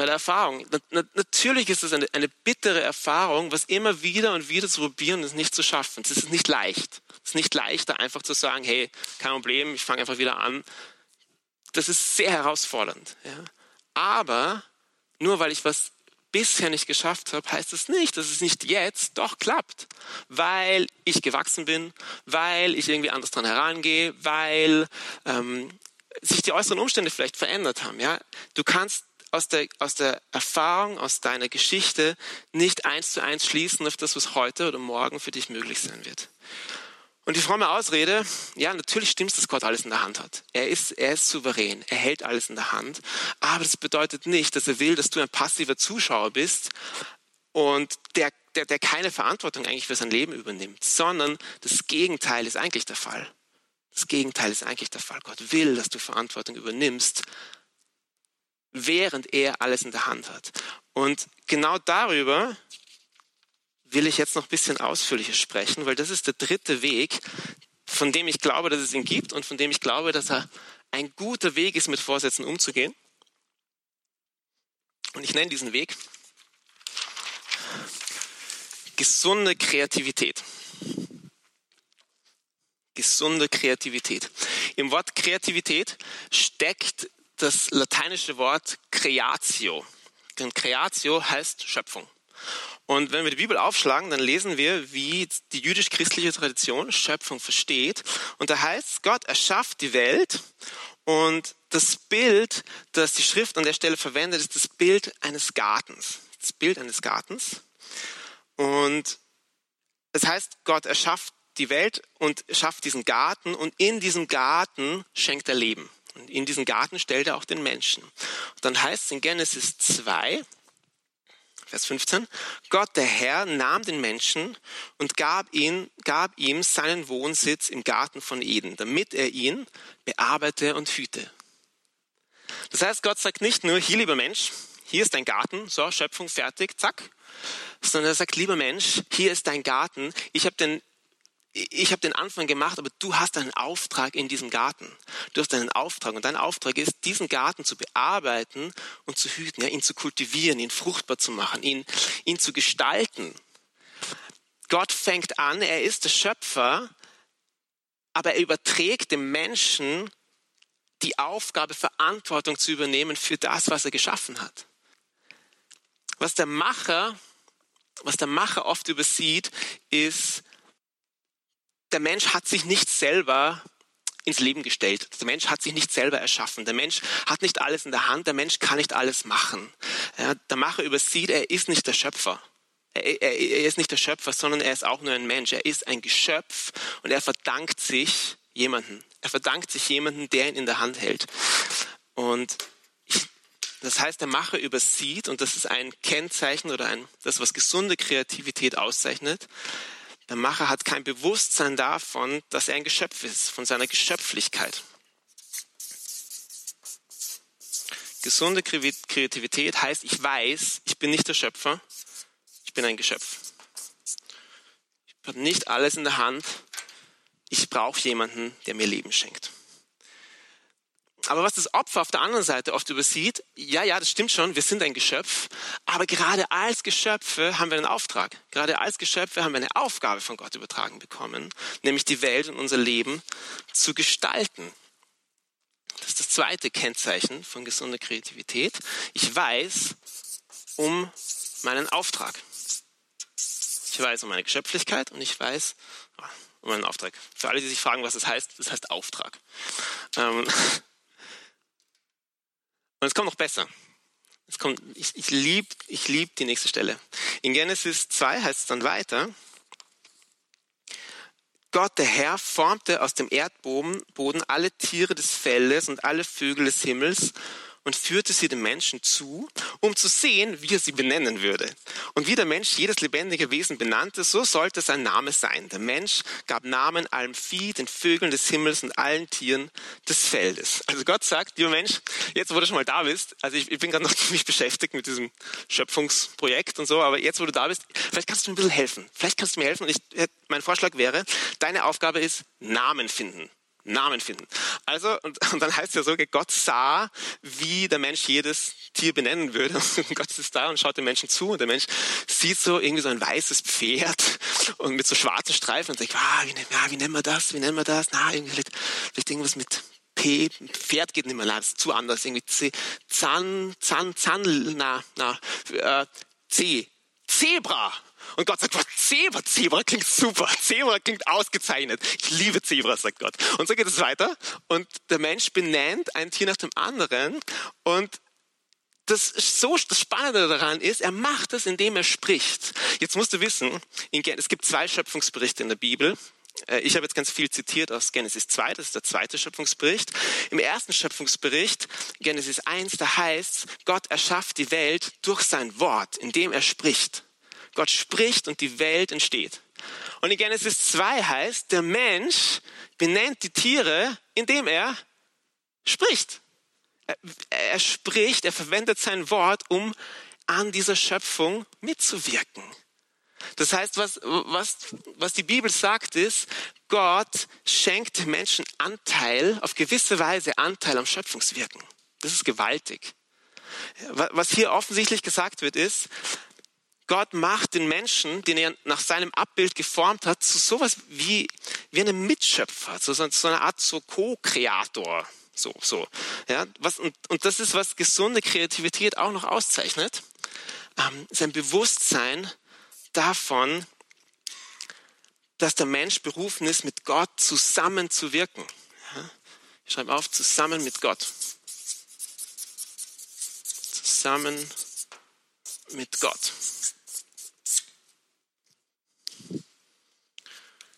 bei 0.00 0.06
der 0.06 0.14
Erfahrung. 0.14 0.66
Natürlich 0.88 1.68
ist 1.68 1.82
es 1.82 1.92
eine, 1.92 2.06
eine, 2.14 2.30
bittere 2.42 2.80
Erfahrung, 2.80 3.52
was 3.52 3.64
immer 3.64 4.00
wieder 4.00 4.32
und 4.32 4.48
wieder 4.48 4.66
zu 4.66 4.80
probieren 4.80 5.20
und 5.20 5.26
es 5.26 5.34
nicht 5.34 5.54
zu 5.54 5.62
schaffen. 5.62 6.02
Es 6.02 6.10
ist 6.10 6.30
nicht 6.30 6.48
leicht. 6.48 7.02
Es 7.22 7.32
ist 7.32 7.34
nicht 7.34 7.52
leichter, 7.52 8.00
einfach 8.00 8.22
zu 8.22 8.32
sagen, 8.32 8.64
hey, 8.64 8.90
kein 9.18 9.32
Problem, 9.32 9.74
ich 9.74 9.84
fange 9.84 10.00
einfach 10.00 10.16
wieder 10.16 10.38
an. 10.38 10.64
Das 11.74 11.90
ist 11.90 12.16
sehr 12.16 12.30
herausfordernd. 12.30 13.14
Ja. 13.24 13.44
Aber 13.92 14.62
nur 15.18 15.38
weil 15.38 15.52
ich 15.52 15.66
was 15.66 15.92
bisher 16.32 16.70
nicht 16.70 16.86
geschafft 16.86 17.34
habe, 17.34 17.52
heißt 17.52 17.74
es 17.74 17.84
das 17.84 17.94
nicht, 17.94 18.16
dass 18.16 18.30
es 18.30 18.40
nicht 18.40 18.64
jetzt 18.64 19.18
doch 19.18 19.36
klappt. 19.36 19.86
Weil 20.28 20.86
ich 21.04 21.20
gewachsen 21.20 21.66
bin, 21.66 21.92
weil 22.24 22.74
ich 22.74 22.88
irgendwie 22.88 23.10
anders 23.10 23.32
dran 23.32 23.44
herangehe, 23.44 24.14
weil 24.16 24.86
ähm, 25.26 25.70
sich 26.22 26.40
die 26.40 26.52
äußeren 26.52 26.78
Umstände 26.78 27.10
vielleicht 27.10 27.36
verändert 27.36 27.84
haben. 27.84 28.00
Ja? 28.00 28.18
Du 28.54 28.64
kannst 28.64 29.04
aus 29.30 29.48
der, 29.48 29.66
aus 29.78 29.94
der 29.94 30.20
Erfahrung, 30.32 30.98
aus 30.98 31.20
deiner 31.20 31.48
Geschichte 31.48 32.16
nicht 32.52 32.84
eins 32.84 33.12
zu 33.12 33.22
eins 33.22 33.46
schließen 33.46 33.86
auf 33.86 33.96
das, 33.96 34.16
was 34.16 34.34
heute 34.34 34.68
oder 34.68 34.78
morgen 34.78 35.20
für 35.20 35.30
dich 35.30 35.48
möglich 35.48 35.80
sein 35.80 36.04
wird. 36.04 36.28
Und 37.26 37.36
die 37.36 37.42
fromme 37.42 37.68
Ausrede, 37.68 38.24
ja, 38.56 38.74
natürlich 38.74 39.10
stimmt 39.10 39.30
es, 39.30 39.36
dass 39.36 39.48
Gott 39.48 39.62
alles 39.62 39.82
in 39.82 39.90
der 39.90 40.02
Hand 40.02 40.18
hat. 40.18 40.42
Er 40.52 40.68
ist, 40.68 40.92
er 40.92 41.12
ist 41.12 41.28
souverän, 41.28 41.84
er 41.88 41.98
hält 41.98 42.22
alles 42.22 42.48
in 42.48 42.56
der 42.56 42.72
Hand. 42.72 43.00
Aber 43.40 43.62
das 43.62 43.76
bedeutet 43.76 44.26
nicht, 44.26 44.56
dass 44.56 44.66
er 44.66 44.80
will, 44.80 44.96
dass 44.96 45.10
du 45.10 45.20
ein 45.20 45.28
passiver 45.28 45.76
Zuschauer 45.76 46.32
bist 46.32 46.70
und 47.52 47.94
der, 48.16 48.30
der, 48.54 48.64
der 48.64 48.78
keine 48.78 49.10
Verantwortung 49.10 49.66
eigentlich 49.66 49.86
für 49.86 49.96
sein 49.96 50.10
Leben 50.10 50.32
übernimmt, 50.32 50.82
sondern 50.82 51.38
das 51.60 51.86
Gegenteil 51.86 52.46
ist 52.46 52.56
eigentlich 52.56 52.86
der 52.86 52.96
Fall. 52.96 53.30
Das 53.94 54.06
Gegenteil 54.06 54.50
ist 54.50 54.62
eigentlich 54.62 54.90
der 54.90 55.00
Fall. 55.00 55.20
Gott 55.22 55.52
will, 55.52 55.76
dass 55.76 55.88
du 55.88 55.98
Verantwortung 55.98 56.56
übernimmst 56.56 57.22
während 58.72 59.32
er 59.32 59.60
alles 59.60 59.82
in 59.82 59.90
der 59.90 60.06
Hand 60.06 60.30
hat. 60.30 60.52
Und 60.92 61.26
genau 61.46 61.78
darüber 61.78 62.56
will 63.84 64.06
ich 64.06 64.18
jetzt 64.18 64.36
noch 64.36 64.44
ein 64.44 64.48
bisschen 64.48 64.78
ausführlicher 64.78 65.32
sprechen, 65.32 65.86
weil 65.86 65.96
das 65.96 66.10
ist 66.10 66.26
der 66.26 66.34
dritte 66.34 66.82
Weg, 66.82 67.18
von 67.86 68.12
dem 68.12 68.28
ich 68.28 68.38
glaube, 68.38 68.70
dass 68.70 68.80
es 68.80 68.94
ihn 68.94 69.04
gibt 69.04 69.32
und 69.32 69.44
von 69.44 69.56
dem 69.56 69.70
ich 69.70 69.80
glaube, 69.80 70.12
dass 70.12 70.30
er 70.30 70.48
ein 70.92 71.12
guter 71.16 71.56
Weg 71.56 71.74
ist, 71.74 71.88
mit 71.88 72.00
Vorsätzen 72.00 72.44
umzugehen. 72.44 72.94
Und 75.14 75.24
ich 75.24 75.34
nenne 75.34 75.50
diesen 75.50 75.72
Weg 75.72 75.96
gesunde 78.96 79.56
Kreativität. 79.56 80.44
Gesunde 82.94 83.48
Kreativität. 83.48 84.30
Im 84.76 84.90
Wort 84.90 85.16
Kreativität 85.16 85.96
steckt 86.30 87.10
das 87.42 87.70
lateinische 87.70 88.36
Wort 88.36 88.78
creatio. 88.90 89.84
Denn 90.38 90.52
creatio 90.52 91.22
heißt 91.22 91.66
Schöpfung. 91.66 92.06
Und 92.86 93.12
wenn 93.12 93.24
wir 93.24 93.30
die 93.30 93.36
Bibel 93.36 93.56
aufschlagen, 93.56 94.10
dann 94.10 94.20
lesen 94.20 94.56
wir, 94.56 94.92
wie 94.92 95.28
die 95.52 95.60
jüdisch-christliche 95.60 96.32
Tradition 96.32 96.90
Schöpfung 96.90 97.38
versteht. 97.38 98.02
Und 98.38 98.50
da 98.50 98.60
heißt, 98.60 99.02
Gott 99.02 99.24
erschafft 99.24 99.80
die 99.80 99.92
Welt 99.92 100.40
und 101.04 101.54
das 101.68 101.96
Bild, 101.96 102.64
das 102.92 103.12
die 103.14 103.22
Schrift 103.22 103.56
an 103.58 103.64
der 103.64 103.72
Stelle 103.72 103.96
verwendet, 103.96 104.40
ist 104.40 104.56
das 104.56 104.68
Bild 104.68 105.12
eines 105.22 105.54
Gartens. 105.54 106.20
Das 106.40 106.52
Bild 106.52 106.78
eines 106.78 107.00
Gartens. 107.00 107.62
Und 108.56 109.18
das 110.12 110.26
heißt, 110.26 110.58
Gott 110.64 110.86
erschafft 110.86 111.32
die 111.58 111.70
Welt 111.70 112.02
und 112.18 112.44
schafft 112.50 112.84
diesen 112.84 113.04
Garten 113.04 113.54
und 113.54 113.74
in 113.78 114.00
diesem 114.00 114.26
Garten 114.26 115.04
schenkt 115.14 115.48
er 115.48 115.54
Leben. 115.54 115.88
Und 116.14 116.30
in 116.30 116.46
diesen 116.46 116.64
Garten 116.64 116.98
stellt 116.98 117.26
er 117.26 117.36
auch 117.36 117.44
den 117.44 117.62
Menschen. 117.62 118.02
Und 118.02 118.64
dann 118.64 118.82
heißt 118.82 119.04
es 119.04 119.10
in 119.10 119.20
Genesis 119.20 119.78
2, 119.78 120.44
Vers 121.70 121.86
15, 121.86 122.26
Gott 122.68 122.96
der 122.96 123.04
Herr 123.04 123.46
nahm 123.46 123.82
den 123.82 124.00
Menschen 124.00 124.56
und 124.98 125.16
gab, 125.16 125.46
ihn, 125.54 125.88
gab 126.04 126.36
ihm 126.36 126.64
seinen 126.64 127.06
Wohnsitz 127.06 127.68
im 127.68 127.84
Garten 127.84 128.20
von 128.20 128.42
Eden, 128.42 128.76
damit 128.76 129.14
er 129.14 129.28
ihn 129.28 129.66
bearbeite 130.04 130.74
und 130.74 130.88
hüte. 130.88 131.30
Das 132.70 132.82
heißt, 132.82 133.04
Gott 133.04 133.20
sagt 133.20 133.40
nicht 133.40 133.62
nur, 133.62 133.78
hier 133.78 133.98
lieber 133.98 134.16
Mensch, 134.16 134.50
hier 134.84 135.02
ist 135.02 135.14
dein 135.14 135.24
Garten, 135.24 135.68
so, 135.68 135.88
Schöpfung 135.92 136.28
fertig, 136.28 136.76
zack, 136.76 137.08
sondern 137.80 138.10
er 138.10 138.16
sagt, 138.16 138.34
lieber 138.34 138.56
Mensch, 138.56 139.02
hier 139.12 139.30
ist 139.30 139.46
dein 139.46 139.62
Garten, 139.62 140.12
ich 140.32 140.46
habe 140.46 140.56
den 140.56 140.82
ich 141.52 141.90
habe 141.90 142.00
den 142.00 142.12
Anfang 142.12 142.46
gemacht, 142.46 142.78
aber 142.78 142.90
du 143.00 143.16
hast 143.16 143.36
einen 143.36 143.52
Auftrag 143.54 144.14
in 144.14 144.28
diesem 144.28 144.50
Garten. 144.50 144.90
Du 145.32 145.40
hast 145.40 145.52
einen 145.52 145.70
Auftrag 145.70 146.14
und 146.14 146.24
dein 146.24 146.36
Auftrag 146.36 146.78
ist, 146.78 147.04
diesen 147.04 147.28
Garten 147.28 147.64
zu 147.64 147.76
bearbeiten 147.76 148.72
und 149.04 149.18
zu 149.18 149.28
hüten, 149.28 149.62
ja, 149.62 149.68
ihn 149.68 149.82
zu 149.82 149.94
kultivieren, 149.94 150.60
ihn 150.60 150.70
fruchtbar 150.70 151.18
zu 151.18 151.32
machen, 151.32 151.62
ihn, 151.62 151.84
ihn 152.24 152.38
zu 152.38 152.52
gestalten. 152.52 153.34
Gott 154.68 154.92
fängt 154.92 155.40
an, 155.40 155.60
er 155.60 155.82
ist 155.82 156.04
der 156.04 156.10
Schöpfer, 156.10 156.88
aber 158.12 158.34
er 158.34 158.40
überträgt 158.40 159.10
dem 159.10 159.32
Menschen 159.32 160.08
die 161.02 161.18
Aufgabe, 161.18 161.74
Verantwortung 161.74 162.58
zu 162.58 162.70
übernehmen 162.70 163.16
für 163.16 163.38
das, 163.38 163.70
was 163.70 163.84
er 163.84 163.90
geschaffen 163.90 164.40
hat. 164.40 164.66
Was 166.18 166.34
der 166.34 166.46
Macher, 166.46 167.18
was 168.02 168.16
der 168.16 168.28
Macher 168.28 168.66
oft 168.66 168.86
übersieht, 168.88 169.50
ist, 169.88 170.44
der 171.92 172.00
Mensch 172.00 172.28
hat 172.28 172.46
sich 172.46 172.64
nicht 172.64 172.88
selber 172.88 173.62
ins 174.24 174.40
Leben 174.40 174.62
gestellt. 174.62 175.08
Der 175.20 175.26
Mensch 175.26 175.46
hat 175.46 175.62
sich 175.62 175.72
nicht 175.72 175.92
selber 175.92 176.18
erschaffen. 176.18 176.64
Der 176.64 176.74
Mensch 176.74 177.00
hat 177.26 177.42
nicht 177.42 177.60
alles 177.60 177.84
in 177.86 177.90
der 177.90 178.08
Hand. 178.08 178.26
Der 178.26 178.34
Mensch 178.34 178.58
kann 178.58 178.76
nicht 178.76 178.92
alles 178.92 179.24
machen. 179.24 179.72
Ja, 180.18 180.34
der 180.34 180.56
Macher 180.56 180.82
übersieht, 180.82 181.30
er 181.30 181.50
ist 181.50 181.68
nicht 181.68 181.86
der 181.86 181.94
Schöpfer. 181.94 182.42
Er, 182.92 183.22
er, 183.22 183.38
er 183.38 183.66
ist 183.66 183.78
nicht 183.78 183.90
der 183.90 183.96
Schöpfer, 183.96 184.32
sondern 184.32 184.60
er 184.60 184.72
ist 184.72 184.84
auch 184.84 185.00
nur 185.00 185.12
ein 185.12 185.26
Mensch. 185.26 185.52
Er 185.52 185.64
ist 185.64 185.86
ein 185.86 186.00
Geschöpf 186.00 186.72
und 187.02 187.10
er 187.10 187.20
verdankt 187.20 187.80
sich 187.80 188.36
jemanden. 188.52 189.02
Er 189.20 189.30
verdankt 189.30 189.70
sich 189.70 189.88
jemanden, 189.88 190.28
der 190.30 190.48
ihn 190.48 190.56
in 190.56 190.66
der 190.66 190.80
Hand 190.80 191.00
hält. 191.00 191.26
Und 192.14 192.56
das 193.82 193.98
heißt, 193.98 194.20
der 194.20 194.28
Macher 194.28 194.58
übersieht, 194.58 195.28
und 195.28 195.40
das 195.40 195.56
ist 195.56 195.66
ein 195.66 195.92
Kennzeichen 196.02 196.70
oder 196.70 196.86
ein, 196.86 197.08
das, 197.22 197.40
was 197.40 197.54
gesunde 197.54 197.96
Kreativität 197.96 198.76
auszeichnet, 198.76 199.48
der 200.30 200.36
Macher 200.36 200.68
hat 200.68 200.84
kein 200.84 201.02
Bewusstsein 201.02 201.76
davon, 201.76 202.40
dass 202.50 202.68
er 202.68 202.76
ein 202.76 202.84
Geschöpf 202.84 203.24
ist, 203.24 203.50
von 203.50 203.66
seiner 203.66 203.88
Geschöpflichkeit. 203.88 204.84
Gesunde 208.22 208.62
Kreativität 208.62 209.82
heißt, 209.82 210.04
ich 210.04 210.22
weiß, 210.22 210.82
ich 210.84 210.98
bin 210.98 211.10
nicht 211.10 211.26
der 211.26 211.34
Schöpfer, 211.34 211.80
ich 212.64 212.72
bin 212.72 212.84
ein 212.84 212.96
Geschöpf. 212.96 213.40
Ich 215.08 215.26
habe 215.26 215.40
nicht 215.40 215.66
alles 215.66 215.96
in 215.96 216.04
der 216.04 216.16
Hand, 216.16 216.44
ich 217.48 217.68
brauche 217.68 217.98
jemanden, 218.00 218.54
der 218.66 218.74
mir 218.74 218.86
Leben 218.86 219.10
schenkt. 219.10 219.50
Aber 221.28 221.42
was 221.42 221.54
das 221.54 221.72
Opfer 221.74 222.00
auf 222.00 222.10
der 222.10 222.20
anderen 222.20 222.44
Seite 222.44 222.72
oft 222.72 222.88
übersieht, 222.90 223.44
ja, 223.54 223.82
ja, 223.82 223.98
das 223.98 224.10
stimmt 224.10 224.32
schon, 224.32 224.54
wir 224.54 224.62
sind 224.62 224.82
ein 224.82 224.94
Geschöpf, 224.94 225.48
aber 225.86 226.06
gerade 226.06 226.50
als 226.50 226.82
Geschöpfe 226.82 227.58
haben 227.58 227.70
wir 227.70 227.78
einen 227.78 227.86
Auftrag. 227.86 228.36
Gerade 228.50 228.78
als 228.78 228.98
Geschöpfe 228.98 229.44
haben 229.44 229.52
wir 229.52 229.58
eine 229.58 229.68
Aufgabe 229.74 230.20
von 230.20 230.36
Gott 230.36 230.54
übertragen 230.54 230.98
bekommen, 230.98 231.50
nämlich 231.82 232.04
die 232.04 232.22
Welt 232.22 232.48
und 232.48 232.56
unser 232.56 232.78
Leben 232.78 233.22
zu 233.72 233.94
gestalten. 233.94 234.72
Das 235.98 236.08
ist 236.08 236.20
das 236.20 236.28
zweite 236.30 236.70
Kennzeichen 236.70 237.44
von 237.44 237.64
gesunder 237.64 237.98
Kreativität. 237.98 238.78
Ich 239.12 239.34
weiß 239.34 239.96
um 240.76 241.10
meinen 241.62 241.88
Auftrag. 241.90 242.34
Ich 243.92 244.00
weiß 244.00 244.22
um 244.22 244.30
meine 244.30 244.44
Geschöpflichkeit 244.44 245.12
und 245.12 245.20
ich 245.20 245.38
weiß 245.38 245.74
um 246.62 246.70
meinen 246.70 246.84
Auftrag. 246.84 247.12
Für 247.34 247.50
alle, 247.50 247.60
die 247.60 247.68
sich 247.68 247.80
fragen, 247.80 248.02
was 248.02 248.14
das 248.14 248.26
heißt, 248.26 248.58
das 248.58 248.70
heißt 248.70 248.90
Auftrag. 248.90 249.38
Ähm, 250.16 250.46
und 253.00 253.06
es 253.06 253.14
kommt 253.14 253.26
noch 253.26 253.34
besser. 253.34 253.66
Es 254.46 254.58
kommt, 254.58 254.80
ich, 254.94 255.16
ich 255.16 255.30
liebe 255.30 255.68
ich 255.86 256.08
lieb 256.08 256.34
die 256.36 256.44
nächste 256.44 256.68
Stelle. 256.68 256.98
In 257.42 257.54
Genesis 257.54 258.08
2 258.08 258.42
heißt 258.42 258.60
es 258.60 258.66
dann 258.66 258.82
weiter, 258.82 259.28
Gott, 261.72 261.98
der 261.98 262.06
Herr, 262.06 262.36
formte 262.36 263.00
aus 263.00 263.14
dem 263.14 263.28
Erdboden 263.30 264.42
alle 264.48 264.72
Tiere 264.72 265.14
des 265.14 265.30
Feldes 265.30 265.88
und 265.88 266.04
alle 266.04 266.24
Vögel 266.24 266.64
des 266.64 266.82
Himmels 266.82 267.32
und 267.84 267.96
führte 267.96 268.32
sie 268.32 268.48
dem 268.48 268.62
Menschen 268.62 269.02
zu, 269.02 269.48
um 269.80 269.96
zu 269.96 270.08
sehen, 270.08 270.60
wie 270.60 270.74
er 270.74 270.78
sie 270.78 270.92
benennen 270.92 271.40
würde. 271.40 271.68
Und 272.14 272.26
wie 272.26 272.34
der 272.34 272.44
Mensch 272.44 272.76
jedes 272.76 273.00
lebendige 273.00 273.50
Wesen 273.50 273.78
benannte, 273.78 274.22
so 274.24 274.44
sollte 274.44 274.80
sein 274.80 275.02
Name 275.02 275.32
sein. 275.32 275.68
Der 275.70 275.78
Mensch 275.78 276.22
gab 276.46 276.64
Namen 276.64 277.06
allem 277.12 277.34
Vieh, 277.34 277.72
den 277.72 277.86
Vögeln 277.86 278.30
des 278.30 278.48
Himmels 278.48 278.82
und 278.82 278.98
allen 278.98 279.28
Tieren 279.30 279.70
des 280.08 280.26
Feldes. 280.26 280.82
Also 280.86 281.04
Gott 281.04 281.24
sagt, 281.24 281.56
lieber 281.58 281.70
Mensch, 281.70 282.00
jetzt 282.34 282.54
wo 282.54 282.60
du 282.60 282.66
schon 282.66 282.76
mal 282.76 282.84
da 282.84 283.02
bist, 283.04 283.34
also 283.40 283.56
ich, 283.56 283.70
ich 283.70 283.78
bin 283.78 283.90
gerade 283.90 284.04
noch 284.04 284.14
ziemlich 284.14 284.44
beschäftigt 284.44 284.94
mit 284.94 285.06
diesem 285.06 285.30
Schöpfungsprojekt 285.68 286.78
und 286.78 286.86
so, 286.86 287.02
aber 287.02 287.18
jetzt 287.18 287.40
wo 287.40 287.46
du 287.46 287.52
da 287.52 287.68
bist, 287.68 287.82
vielleicht 287.94 288.28
kannst 288.28 288.46
du 288.46 288.50
mir 288.50 288.54
ein 288.54 288.56
bisschen 288.56 288.70
helfen. 288.70 289.10
Vielleicht 289.12 289.38
kannst 289.38 289.56
du 289.56 289.60
mir 289.60 289.66
helfen 289.66 289.84
und 289.84 289.90
ich, 289.90 290.28
mein 290.48 290.62
Vorschlag 290.62 290.96
wäre, 290.96 291.24
deine 291.58 291.84
Aufgabe 291.84 292.20
ist 292.20 292.44
Namen 292.58 293.08
finden. 293.08 293.50
Namen 293.84 294.20
finden. 294.20 294.46
Also, 294.86 295.18
und, 295.22 295.38
und 295.52 295.60
dann 295.60 295.76
heißt 295.76 295.88
es 295.88 295.94
ja 295.94 296.02
so, 296.02 296.16
Gott 296.30 296.50
sah, 296.50 297.10
wie 297.42 297.88
der 297.88 297.98
Mensch 297.98 298.28
jedes 298.28 298.74
Tier 298.92 299.12
benennen 299.12 299.54
würde. 299.54 299.74
Und 299.74 300.08
Gott 300.14 300.30
ist 300.36 300.54
da 300.54 300.68
und 300.68 300.78
schaut 300.78 300.96
dem 300.96 301.04
Menschen 301.04 301.28
zu 301.28 301.50
und 301.50 301.58
der 301.58 301.66
Mensch 301.66 301.86
sieht 302.28 302.58
so 302.58 302.80
irgendwie 302.80 303.02
so 303.02 303.08
ein 303.08 303.20
weißes 303.20 303.60
Pferd 303.62 304.38
und 304.78 304.96
mit 304.96 305.06
so 305.06 305.14
schwarzen 305.14 305.54
Streifen 305.54 305.92
und 305.92 305.98
sagt, 305.98 306.14
ah, 306.16 306.42
wie, 306.44 306.50
ja, 306.50 306.90
wie 306.90 306.96
nennen 306.96 307.14
wir 307.14 307.22
das, 307.22 307.52
wie 307.54 307.60
nennen 307.60 307.76
wir 307.76 307.84
das? 307.84 308.08
Na, 308.12 308.32
irgendwie 308.32 308.52
vielleicht, 308.52 309.30
irgendwas 309.30 309.56
mit 309.56 309.82
P, 310.14 310.48
Pferd 310.72 311.14
geht 311.14 311.26
nicht 311.26 311.36
mehr, 311.36 311.46
das 311.46 311.68
ist 311.68 311.80
zu 311.80 311.92
anders, 311.92 312.24
irgendwie 312.24 312.44
C, 312.44 312.72
Zahn, 313.08 313.74
Zahn, 313.80 314.14
Zahn, 314.16 314.42
na, 314.76 315.02
na, 315.16 315.38
äh, 315.72 316.06
C, 316.48 316.88
Zebra. 317.26 317.92
Und 318.36 318.46
Gott 318.46 318.60
sagt, 318.60 318.74
was 318.74 318.86
Zebra? 318.96 319.44
Zebra 319.44 319.82
klingt 319.82 320.06
super. 320.06 320.48
Zebra 320.60 320.98
klingt 320.98 321.26
ausgezeichnet. 321.26 322.00
Ich 322.22 322.30
liebe 322.30 322.62
Zebras, 322.62 323.02
sagt 323.02 323.18
Gott. 323.18 323.34
Und 323.58 323.68
so 323.68 323.74
geht 323.74 323.86
es 323.86 323.98
weiter. 323.98 324.36
Und 324.68 324.86
der 325.10 325.18
Mensch 325.18 325.52
benennt 325.52 326.14
ein 326.14 326.30
Tier 326.30 326.46
nach 326.46 326.56
dem 326.56 326.70
anderen. 326.74 327.40
Und 327.82 328.20
das, 329.06 329.28
so, 329.28 329.76
das 329.88 329.98
Spannende 329.98 330.48
daran 330.48 330.80
ist, 330.80 331.00
er 331.00 331.10
macht 331.10 331.52
es, 331.52 331.66
indem 331.66 331.96
er 331.96 332.04
spricht. 332.04 332.72
Jetzt 333.00 333.16
musst 333.16 333.32
du 333.32 333.40
wissen, 333.40 333.80
es 334.12 334.48
gibt 334.48 334.64
zwei 334.64 334.86
Schöpfungsberichte 334.86 335.62
in 335.62 335.68
der 335.68 335.76
Bibel. 335.76 336.16
Äh, 336.68 336.80
ich 336.80 336.94
habe 336.94 337.04
jetzt 337.04 337.14
ganz 337.14 337.30
viel 337.30 337.50
zitiert 337.50 337.92
aus 337.92 338.12
Genesis 338.12 338.46
2, 338.46 338.74
das 338.74 338.86
ist 338.86 338.94
der 338.94 339.02
zweite 339.02 339.38
Schöpfungsbericht. 339.38 340.10
Im 340.50 340.58
ersten 340.58 340.92
Schöpfungsbericht, 340.92 341.88
Genesis 342.20 342.60
1, 342.60 342.92
da 342.92 343.16
heißt, 343.16 343.66
Gott 343.84 344.06
erschafft 344.10 344.58
die 344.58 344.70
Welt 344.70 345.12
durch 345.22 345.42
sein 345.42 345.78
Wort, 345.80 346.16
indem 346.16 346.52
er 346.52 346.62
spricht. 346.62 347.24
Gott 347.74 347.90
spricht 347.90 348.48
und 348.48 348.60
die 348.60 348.78
Welt 348.78 349.12
entsteht. 349.12 349.60
Und 350.20 350.30
in 350.30 350.36
Genesis 350.36 350.90
2 350.92 351.22
heißt, 351.22 351.72
der 351.72 351.82
Mensch 351.82 352.60
benennt 352.98 353.42
die 353.42 353.50
Tiere, 353.50 354.16
indem 354.34 354.66
er 354.66 354.96
spricht. 355.84 356.42
Er, 357.06 357.16
er 357.50 357.80
spricht, 357.80 358.44
er 358.44 358.52
verwendet 358.52 358.98
sein 358.98 359.30
Wort, 359.30 359.62
um 359.68 359.94
an 360.46 360.72
dieser 360.72 360.96
Schöpfung 360.96 361.64
mitzuwirken. 361.80 362.62
Das 363.56 363.72
heißt, 363.72 363.96
was, 363.96 364.20
was, 364.22 364.94
was 365.16 365.32
die 365.32 365.42
Bibel 365.42 365.70
sagt, 365.70 366.16
ist, 366.16 366.46
Gott 366.88 367.48
schenkt 367.64 368.26
Menschen 368.26 368.64
Anteil, 368.78 369.58
auf 369.62 369.74
gewisse 369.74 370.18
Weise 370.18 370.58
Anteil 370.58 370.98
am 370.98 371.06
Schöpfungswirken. 371.06 371.82
Das 372.20 372.32
ist 372.32 372.44
gewaltig. 372.44 373.14
Was 374.32 374.50
hier 374.50 374.72
offensichtlich 374.72 375.22
gesagt 375.22 375.62
wird, 375.62 375.76
ist, 375.76 376.08
Gott 377.10 377.34
macht 377.34 377.74
den 377.74 377.88
Menschen, 377.88 378.42
den 378.42 378.56
er 378.56 378.72
nach 378.84 379.00
seinem 379.00 379.34
Abbild 379.34 379.74
geformt 379.74 380.26
hat, 380.26 380.44
zu 380.44 380.58
sowas 380.58 380.96
wie, 381.08 381.48
wie 381.90 382.02
einem 382.02 382.24
Mitschöpfer, 382.24 383.00
zu 383.00 383.12
so, 383.14 383.24
einer 383.48 383.62
Art 383.62 383.80
so 383.80 384.00
Co-Kreator. 384.00 385.26
So, 385.52 385.74
so. 385.82 386.06
Ja, 386.48 386.66
was, 386.78 387.00
und, 387.00 387.12
und 387.28 387.44
das 387.44 387.58
ist, 387.58 387.74
was 387.74 387.96
gesunde 387.96 388.40
Kreativität 388.40 389.18
auch 389.18 389.32
noch 389.32 389.42
auszeichnet. 389.42 390.22
Ähm, 390.98 391.26
sein 391.32 391.50
Bewusstsein 391.50 392.48
davon, 393.12 393.84
dass 395.58 395.74
der 395.74 395.86
Mensch 395.86 396.22
berufen 396.22 396.68
ist, 396.68 396.84
mit 396.84 397.04
Gott 397.04 397.30
zusammenzuwirken. 397.38 398.64
Ja, 399.16 399.30
ich 399.84 399.94
schreibe 399.94 400.14
auf, 400.14 400.30
zusammen 400.30 400.84
mit 400.84 401.00
Gott. 401.00 401.26
Zusammen 404.04 404.70
mit 405.90 406.20
Gott. 406.20 406.52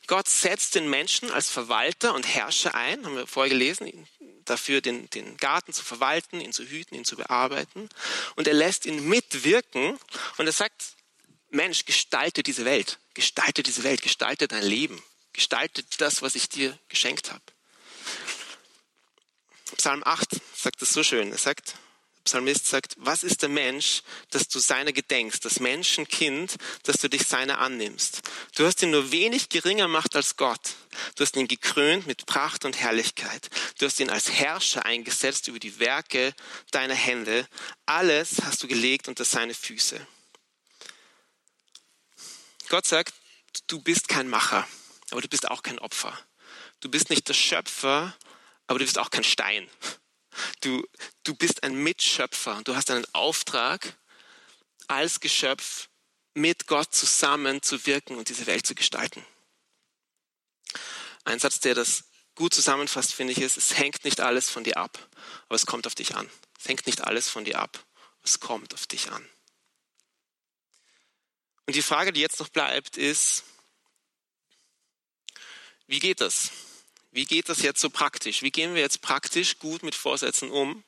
Gott 0.07 0.29
setzt 0.29 0.75
den 0.75 0.91
Menschen 0.91 1.31
als 1.31 1.49
Verwalter 1.49 2.15
und 2.15 2.27
Herrscher 2.27 2.75
ein, 2.75 3.05
haben 3.05 3.17
wir 3.17 3.27
vorher 3.27 3.51
gelesen, 3.51 4.09
dafür 4.45 4.81
den, 4.81 5.09
den 5.11 5.37
Garten 5.37 5.73
zu 5.73 5.85
verwalten, 5.85 6.41
ihn 6.41 6.53
zu 6.53 6.65
hüten, 6.65 6.95
ihn 6.95 7.05
zu 7.05 7.17
bearbeiten. 7.17 7.89
Und 8.35 8.49
er 8.49 8.55
lässt 8.55 8.87
ihn 8.87 9.09
mitwirken 9.09 9.99
und 10.39 10.47
er 10.47 10.53
sagt, 10.53 10.97
Mensch, 11.51 11.85
gestalte 11.85 12.43
diese 12.43 12.65
Welt, 12.65 12.99
gestalte 13.15 13.63
diese 13.63 13.85
Welt, 13.85 14.03
gestalte 14.03 14.49
dein 14.49 14.63
Leben, 14.63 15.03
gestalte 15.33 15.85
das, 15.99 16.23
was 16.23 16.35
ich 16.35 16.49
dir 16.49 16.77
geschenkt 16.89 17.31
habe. 17.31 17.43
Psalm 19.77 20.03
8 20.05 20.29
sagt 20.55 20.83
es 20.83 20.93
so 20.93 21.03
schön. 21.03 21.31
Er 21.31 21.39
sagt, 21.39 21.75
Psalmist 22.25 22.67
sagt, 22.67 22.95
was 22.99 23.25
ist 23.25 23.43
der 23.43 23.49
Mensch, 23.49 24.03
dass 24.31 24.49
du 24.49 24.59
seiner 24.59 24.93
gedenkst, 24.93 25.45
das 25.45 25.61
Menschenkind, 25.61 26.57
dass 26.85 26.97
du 26.97 27.09
dich 27.09 27.27
seiner 27.27 27.59
annimmst. 27.59 28.23
Du 28.55 28.65
hast 28.65 28.83
ihn 28.83 28.91
nur 28.91 29.11
wenig 29.13 29.49
geringer 29.49 29.87
gemacht 29.87 30.15
als 30.15 30.37
Gott. 30.37 30.75
Du 31.17 31.25
hast 31.25 31.37
ihn 31.37 31.49
gekrönt 31.49 32.07
mit 32.07 32.27
Pracht 32.27 32.65
und 32.65 32.79
Herrlichkeit. 32.79 33.51
Du 33.79 33.87
hast 33.87 33.99
ihn 34.01 34.11
als 34.11 34.31
Herrscher 34.31 34.85
eingesetzt 34.85 35.49
über 35.49 35.59
die 35.59 35.79
Werke 35.79 36.35
deiner 36.71 36.95
Hände. 36.95 37.47
Alles 37.87 38.43
hast 38.45 38.63
du 38.63 38.69
gelegt 38.69 39.09
unter 39.09 39.25
seine 39.25 39.55
Füße. 39.55 40.07
Gott 42.69 42.87
sagt, 42.87 43.15
du 43.67 43.81
bist 43.81 44.09
kein 44.09 44.29
Macher, 44.29 44.67
aber 45.11 45.21
du 45.21 45.29
bist 45.29 45.51
auch 45.51 45.63
kein 45.63 45.79
Opfer. 45.79 46.19
Du 46.81 46.89
bist 46.89 47.11
nicht 47.11 47.29
der 47.29 47.35
Schöpfer, 47.35 48.17
aber 48.67 48.79
du 48.79 48.85
bist 48.85 48.99
auch 48.99 49.11
kein 49.11 49.25
Stein. 49.25 49.69
Du, 50.61 50.87
du 51.25 51.35
bist 51.35 51.63
ein 51.63 51.75
Mitschöpfer 51.75 52.57
und 52.57 52.69
du 52.69 52.75
hast 52.75 52.91
einen 52.91 53.07
Auftrag, 53.13 53.97
als 54.89 55.21
Geschöpf 55.21 55.89
mit 56.35 56.67
Gott 56.67 56.95
zusammen 56.95 57.63
zu 57.63 57.87
wirken 57.87 58.17
und 58.17 58.29
diese 58.29 58.47
Welt 58.47 58.67
zu 58.67 58.75
gestalten. 58.75 59.25
Ein 61.25 61.39
Satz, 61.39 61.61
der 61.61 61.75
das 61.75 62.05
gut 62.35 62.55
zusammenfasst, 62.55 63.15
finde 63.15 63.33
ich, 63.33 63.41
ist, 63.41 63.57
es 63.57 63.77
hängt 63.77 64.05
nicht 64.05 64.21
alles 64.21 64.51
von 64.51 64.65
dir 64.65 64.77
ab, 64.77 64.99
aber 65.47 65.55
es 65.55 65.67
kommt 65.67 65.87
auf 65.87 65.95
dich 65.95 66.15
an. 66.15 66.29
Es 66.59 66.69
hängt 66.69 66.87
nicht 66.87 67.05
alles 67.05 67.29
von 67.29 67.45
dir 67.45 67.59
ab, 67.59 67.85
es 68.23 68.41
kommt 68.41 68.75
auf 68.75 68.87
dich 68.87 69.11
an. 69.11 69.29
Und 71.67 71.77
die 71.77 71.83
Frage, 71.83 72.13
die 72.13 72.21
jetzt 72.21 72.41
noch 72.41 72.49
bleibt, 72.49 72.97
ist, 72.97 73.45
wie 75.87 75.99
geht 75.99 76.21
das? 76.21 76.51
Wie 77.13 77.27
geht 77.27 77.51
das 77.51 77.61
jetzt 77.61 77.81
so 77.81 77.91
praktisch? 77.91 78.43
Wie 78.43 78.51
gehen 78.51 78.75
wir 78.75 78.81
jetzt 78.81 79.03
praktisch 79.03 79.59
gut 79.59 79.83
mit 79.83 79.95
Vorsätzen 79.95 80.51
um? 80.51 80.83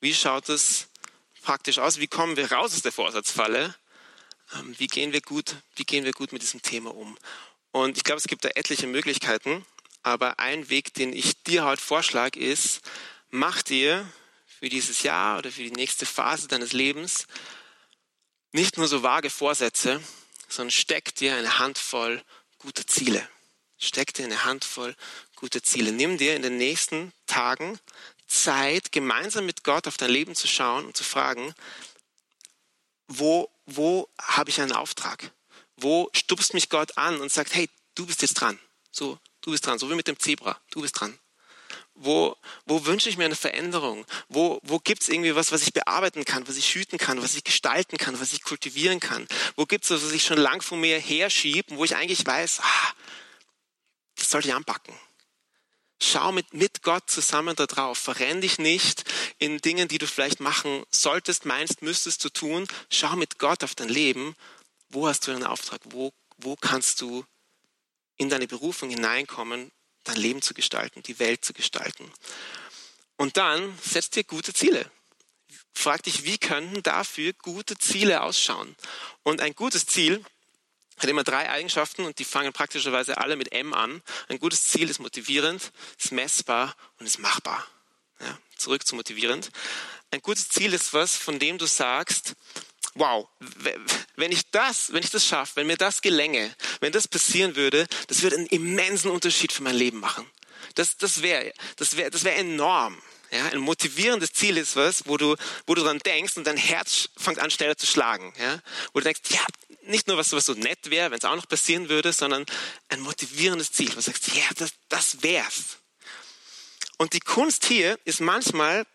Wie 0.00 0.14
schaut 0.14 0.48
es 0.48 0.86
praktisch 1.42 1.78
aus? 1.78 1.98
Wie 1.98 2.06
kommen 2.06 2.36
wir 2.36 2.52
raus 2.52 2.74
aus 2.74 2.82
der 2.82 2.92
Vorsatzfalle? 2.92 3.74
Ähm, 4.54 4.74
wie 4.78 4.86
gehen 4.86 5.12
wir 5.12 5.20
gut, 5.20 5.56
wie 5.74 5.84
gehen 5.84 6.04
wir 6.04 6.12
gut 6.12 6.32
mit 6.32 6.42
diesem 6.42 6.62
Thema 6.62 6.94
um? 6.94 7.18
Und 7.72 7.96
ich 7.96 8.04
glaube, 8.04 8.18
es 8.18 8.28
gibt 8.28 8.44
da 8.44 8.50
etliche 8.54 8.86
Möglichkeiten. 8.86 9.66
Aber 10.04 10.38
ein 10.38 10.70
Weg, 10.70 10.94
den 10.94 11.12
ich 11.12 11.42
dir 11.42 11.64
heute 11.64 11.82
vorschlage, 11.82 12.38
ist, 12.38 12.80
mach 13.30 13.60
dir 13.62 14.10
für 14.46 14.68
dieses 14.68 15.02
Jahr 15.02 15.38
oder 15.38 15.50
für 15.50 15.64
die 15.64 15.72
nächste 15.72 16.06
Phase 16.06 16.46
deines 16.46 16.72
Lebens 16.72 17.26
nicht 18.52 18.78
nur 18.78 18.86
so 18.86 19.02
vage 19.02 19.28
Vorsätze, 19.28 20.00
sondern 20.48 20.70
steck 20.70 21.14
dir 21.16 21.34
eine 21.34 21.58
Handvoll 21.58 22.22
gute 22.58 22.86
Ziele. 22.86 23.28
Steck 23.76 24.14
dir 24.14 24.24
eine 24.24 24.44
Handvoll 24.44 24.96
gute 25.38 25.62
Ziele. 25.62 25.92
Nimm 25.92 26.18
dir 26.18 26.34
in 26.34 26.42
den 26.42 26.58
nächsten 26.58 27.12
Tagen 27.26 27.78
Zeit, 28.26 28.92
gemeinsam 28.92 29.46
mit 29.46 29.64
Gott 29.64 29.86
auf 29.86 29.96
dein 29.96 30.10
Leben 30.10 30.34
zu 30.34 30.48
schauen 30.48 30.86
und 30.86 30.96
zu 30.96 31.04
fragen, 31.04 31.54
wo, 33.06 33.50
wo 33.64 34.08
habe 34.20 34.50
ich 34.50 34.60
einen 34.60 34.72
Auftrag? 34.72 35.30
Wo 35.76 36.10
stupst 36.12 36.54
mich 36.54 36.68
Gott 36.68 36.98
an 36.98 37.20
und 37.20 37.32
sagt, 37.32 37.54
hey, 37.54 37.70
du 37.94 38.04
bist 38.04 38.20
jetzt 38.20 38.34
dran. 38.34 38.58
So, 38.90 39.18
du 39.40 39.52
bist 39.52 39.64
dran. 39.64 39.78
So 39.78 39.88
wie 39.88 39.94
mit 39.94 40.08
dem 40.08 40.18
Zebra. 40.18 40.60
Du 40.70 40.82
bist 40.82 41.00
dran. 41.00 41.16
Wo, 41.94 42.36
wo 42.66 42.84
wünsche 42.84 43.08
ich 43.08 43.16
mir 43.16 43.24
eine 43.24 43.36
Veränderung? 43.36 44.04
Wo, 44.28 44.60
wo 44.62 44.78
gibt 44.78 45.02
es 45.02 45.08
irgendwie 45.08 45.34
was, 45.34 45.52
was 45.52 45.62
ich 45.62 45.72
bearbeiten 45.72 46.24
kann, 46.24 46.46
was 46.46 46.56
ich 46.56 46.74
hüten 46.74 46.98
kann, 46.98 47.22
was 47.22 47.34
ich 47.34 47.44
gestalten 47.44 47.96
kann, 47.96 48.20
was 48.20 48.32
ich 48.32 48.42
kultivieren 48.42 49.00
kann? 49.00 49.26
Wo 49.56 49.66
gibt 49.66 49.84
es 49.84 49.90
was, 49.90 50.04
was 50.04 50.12
ich 50.12 50.24
schon 50.24 50.38
lang 50.38 50.62
von 50.62 50.80
mir 50.80 50.98
herschiebe, 50.98 51.76
wo 51.76 51.84
ich 51.84 51.96
eigentlich 51.96 52.24
weiß, 52.26 52.60
ah, 52.60 52.92
das 54.16 54.30
sollte 54.30 54.48
ich 54.48 54.54
anpacken. 54.54 54.94
Schau 56.00 56.32
mit, 56.32 56.54
mit 56.54 56.82
Gott 56.82 57.10
zusammen 57.10 57.56
da 57.56 57.66
drauf. 57.66 57.98
Verrenn 57.98 58.40
dich 58.40 58.58
nicht 58.58 59.04
in 59.38 59.58
Dingen, 59.58 59.88
die 59.88 59.98
du 59.98 60.06
vielleicht 60.06 60.40
machen 60.40 60.84
solltest, 60.90 61.44
meinst, 61.44 61.82
müsstest 61.82 62.24
du 62.24 62.28
tun. 62.28 62.68
Schau 62.90 63.16
mit 63.16 63.38
Gott 63.38 63.64
auf 63.64 63.74
dein 63.74 63.88
Leben. 63.88 64.36
Wo 64.90 65.08
hast 65.08 65.26
du 65.26 65.32
einen 65.32 65.44
Auftrag? 65.44 65.80
Wo, 65.84 66.12
wo 66.38 66.56
kannst 66.56 67.00
du 67.00 67.24
in 68.16 68.28
deine 68.28 68.46
Berufung 68.46 68.90
hineinkommen, 68.90 69.70
dein 70.04 70.16
Leben 70.16 70.40
zu 70.40 70.54
gestalten, 70.54 71.02
die 71.02 71.18
Welt 71.18 71.44
zu 71.44 71.52
gestalten? 71.52 72.10
Und 73.16 73.36
dann 73.36 73.76
setz 73.82 74.10
dir 74.10 74.24
gute 74.24 74.54
Ziele. 74.54 74.90
Frag 75.74 76.02
dich, 76.04 76.24
wie 76.24 76.38
könnten 76.38 76.82
dafür 76.82 77.32
gute 77.34 77.76
Ziele 77.76 78.22
ausschauen? 78.22 78.76
Und 79.24 79.40
ein 79.40 79.54
gutes 79.54 79.86
Ziel 79.86 80.24
hat 80.98 81.08
immer 81.08 81.24
drei 81.24 81.48
Eigenschaften 81.50 82.04
und 82.04 82.18
die 82.18 82.24
fangen 82.24 82.52
praktischerweise 82.52 83.18
alle 83.18 83.36
mit 83.36 83.52
M 83.52 83.74
an. 83.74 84.02
Ein 84.28 84.38
gutes 84.38 84.64
Ziel 84.66 84.90
ist 84.90 84.98
motivierend, 84.98 85.72
ist 85.98 86.12
messbar 86.12 86.74
und 86.98 87.06
ist 87.06 87.18
machbar. 87.18 87.66
Ja, 88.20 88.38
zurück 88.56 88.86
zu 88.86 88.96
motivierend. 88.96 89.50
Ein 90.10 90.20
gutes 90.22 90.48
Ziel 90.48 90.72
ist 90.74 90.92
was, 90.92 91.16
von 91.16 91.38
dem 91.38 91.58
du 91.58 91.66
sagst, 91.66 92.34
wow, 92.94 93.28
wenn 94.16 94.32
ich 94.32 94.50
das, 94.50 94.92
wenn 94.92 95.02
ich 95.02 95.10
das 95.10 95.24
schaffe, 95.24 95.56
wenn 95.56 95.66
mir 95.66 95.76
das 95.76 96.02
gelänge, 96.02 96.54
wenn 96.80 96.92
das 96.92 97.06
passieren 97.06 97.56
würde, 97.56 97.86
das 98.08 98.22
würde 98.22 98.36
einen 98.36 98.46
immensen 98.46 99.10
Unterschied 99.10 99.52
für 99.52 99.62
mein 99.62 99.76
Leben 99.76 100.00
machen. 100.00 100.28
Das, 100.74 100.96
das 100.96 101.22
wäre, 101.22 101.52
das 101.76 101.96
wäre, 101.96 102.10
das 102.10 102.24
wäre 102.24 102.36
enorm. 102.36 103.00
Ja, 103.30 103.46
ein 103.46 103.58
motivierendes 103.58 104.32
Ziel 104.32 104.56
ist 104.56 104.74
was, 104.76 105.06
wo 105.06 105.16
du, 105.16 105.36
wo 105.66 105.74
du 105.74 105.82
dran 105.82 105.98
denkst 105.98 106.36
und 106.36 106.46
dein 106.46 106.56
Herz 106.56 107.10
fängt 107.16 107.38
an 107.38 107.50
schneller 107.50 107.76
zu 107.76 107.86
schlagen. 107.86 108.32
Ja, 108.38 108.60
wo 108.92 109.00
du 109.00 109.04
denkst, 109.04 109.20
ja, 109.28 109.44
nicht 109.82 110.06
nur 110.06 110.16
was, 110.16 110.32
was 110.32 110.46
so 110.46 110.54
nett 110.54 110.90
wäre, 110.90 111.10
wenn 111.10 111.18
es 111.18 111.24
auch 111.24 111.36
noch 111.36 111.48
passieren 111.48 111.88
würde, 111.88 112.12
sondern 112.12 112.46
ein 112.88 113.00
motivierendes 113.00 113.72
Ziel, 113.72 113.90
wo 113.90 113.96
du 113.96 114.00
sagst, 114.00 114.28
ja, 114.34 114.44
das, 114.56 114.70
das 114.88 115.22
wär's. 115.22 115.78
Und 116.96 117.12
die 117.12 117.20
Kunst 117.20 117.64
hier 117.66 117.98
ist 118.04 118.20
manchmal 118.20 118.80
ein 118.80 118.86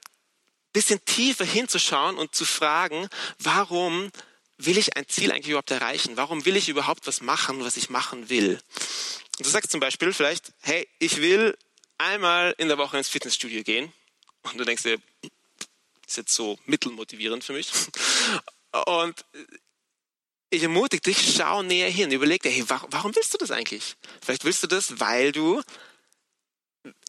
bisschen 0.73 1.03
tiefer 1.05 1.45
hinzuschauen 1.45 2.17
und 2.17 2.35
zu 2.35 2.45
fragen, 2.45 3.07
warum 3.39 4.11
will 4.57 4.77
ich 4.77 4.97
ein 4.97 5.07
Ziel 5.07 5.31
eigentlich 5.31 5.49
überhaupt 5.49 5.71
erreichen? 5.71 6.17
Warum 6.17 6.45
will 6.45 6.55
ich 6.55 6.69
überhaupt 6.69 7.07
was 7.07 7.21
machen, 7.21 7.63
was 7.63 7.77
ich 7.77 7.89
machen 7.89 8.29
will? 8.29 8.59
Und 9.37 9.45
du 9.45 9.49
sagst 9.49 9.71
zum 9.71 9.79
Beispiel 9.79 10.13
vielleicht, 10.13 10.53
hey, 10.61 10.87
ich 10.99 11.21
will 11.21 11.57
einmal 11.97 12.53
in 12.57 12.67
der 12.67 12.77
Woche 12.77 12.97
ins 12.97 13.09
Fitnessstudio 13.09 13.63
gehen. 13.63 13.93
Und 14.43 14.57
du 14.57 14.65
denkst 14.65 14.83
dir, 14.83 14.99
ist 16.05 16.17
jetzt 16.17 16.35
so 16.35 16.59
mittelmotivierend 16.65 17.43
für 17.43 17.53
mich. 17.53 17.71
Und 18.85 19.25
ich 20.49 20.63
ermutige 20.63 21.01
dich, 21.01 21.35
schau 21.35 21.63
näher 21.63 21.89
hin, 21.89 22.11
überleg 22.11 22.41
dir, 22.43 22.51
hey, 22.51 22.63
warum 22.67 23.15
willst 23.15 23.33
du 23.33 23.37
das 23.37 23.51
eigentlich? 23.51 23.95
Vielleicht 24.21 24.45
willst 24.45 24.61
du 24.61 24.67
das, 24.67 24.99
weil 24.99 25.31
du, 25.31 25.61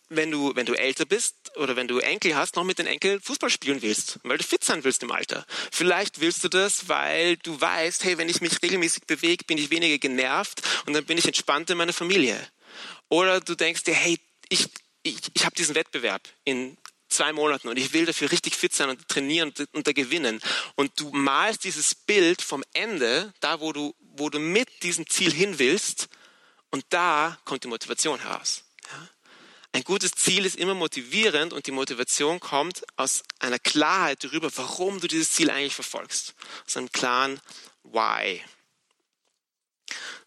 wenn 0.09 0.31
du, 0.31 0.55
wenn 0.57 0.64
du 0.64 0.73
älter 0.75 1.05
bist 1.05 1.35
oder 1.57 1.77
wenn 1.77 1.88
du 1.88 1.99
Enkel 1.99 2.37
hast, 2.37 2.57
noch 2.57 2.64
mit 2.64 2.79
den 2.79 2.87
Enkeln 2.87 3.20
Fußball 3.20 3.51
spielen 3.51 3.83
willst, 3.83 4.18
weil 4.23 4.38
du 4.38 4.44
fit 4.44 4.64
sein 4.64 4.83
willst 4.85 5.03
im 5.03 5.12
Alter. 5.12 5.47
Vielleicht 5.70 6.20
willst 6.20 6.42
du 6.44 6.49
das, 6.49 6.88
weil 6.88 7.37
du 7.38 7.61
weißt, 7.61 8.05
hey, 8.05 8.16
wenn 8.16 8.29
ich 8.31 8.40
mich 8.40 8.62
regelmäßig 8.62 9.05
bewege, 9.05 9.44
bin 9.44 9.59
ich 9.59 9.70
weniger 9.70 9.99
genervt 9.99 10.62
und 10.87 10.94
dann 10.94 11.05
bin 11.05 11.18
ich 11.18 11.27
entspannt 11.27 11.68
in 11.68 11.77
meiner 11.77 11.92
Familie. 11.92 12.40
Oder 13.11 13.40
du 13.40 13.55
denkst 13.55 13.85
dir, 13.85 13.94
hey, 13.94 14.18
ich, 14.49 14.68
ich, 15.03 15.18
ich 15.35 15.44
habe 15.44 15.55
diesen 15.55 15.75
Wettbewerb 15.75 16.23
in 16.44 16.79
zwei 17.09 17.33
Monaten 17.33 17.69
und 17.69 17.79
ich 17.79 17.93
will 17.93 18.07
dafür 18.07 18.31
richtig 18.31 18.57
fit 18.57 18.75
sein 18.75 18.90
und 18.90 19.09
trainieren 19.09 19.53
und, 19.73 19.87
da 19.87 19.93
gewinnen. 19.93 20.40
Und 20.75 20.99
du 20.99 21.11
malst 21.11 21.64
dieses 21.64 21.95
Bild 21.95 22.43
vom 22.43 22.64
Ende, 22.73 23.33
da 23.40 23.61
wo 23.61 23.73
du, 23.73 23.95
wo 24.01 24.31
du 24.31 24.38
mit 24.38 24.83
diesem 24.83 25.09
Ziel 25.09 25.33
hin 25.33 25.59
willst 25.59 26.09
und 26.71 26.85
da 26.88 27.38
kommt 27.45 27.64
die 27.64 27.69
Motivation 27.69 28.21
heraus. 28.21 28.64
Ja? 28.90 29.09
Ein 29.75 29.83
gutes 29.83 30.12
Ziel 30.12 30.45
ist 30.45 30.55
immer 30.55 30.75
motivierend 30.75 31.53
und 31.53 31.67
die 31.67 31.73
Motivation 31.73 32.38
kommt 32.38 32.85
aus 32.97 33.25
einer 33.40 33.59
Klarheit 33.59 34.23
darüber, 34.23 34.49
warum 34.57 35.01
du 35.01 35.09
dieses 35.09 35.33
Ziel 35.33 35.51
eigentlich 35.51 35.75
verfolgst. 35.75 36.35
Aus 36.64 36.77
einem 36.77 36.93
klaren 36.93 37.40
Why. 37.83 38.40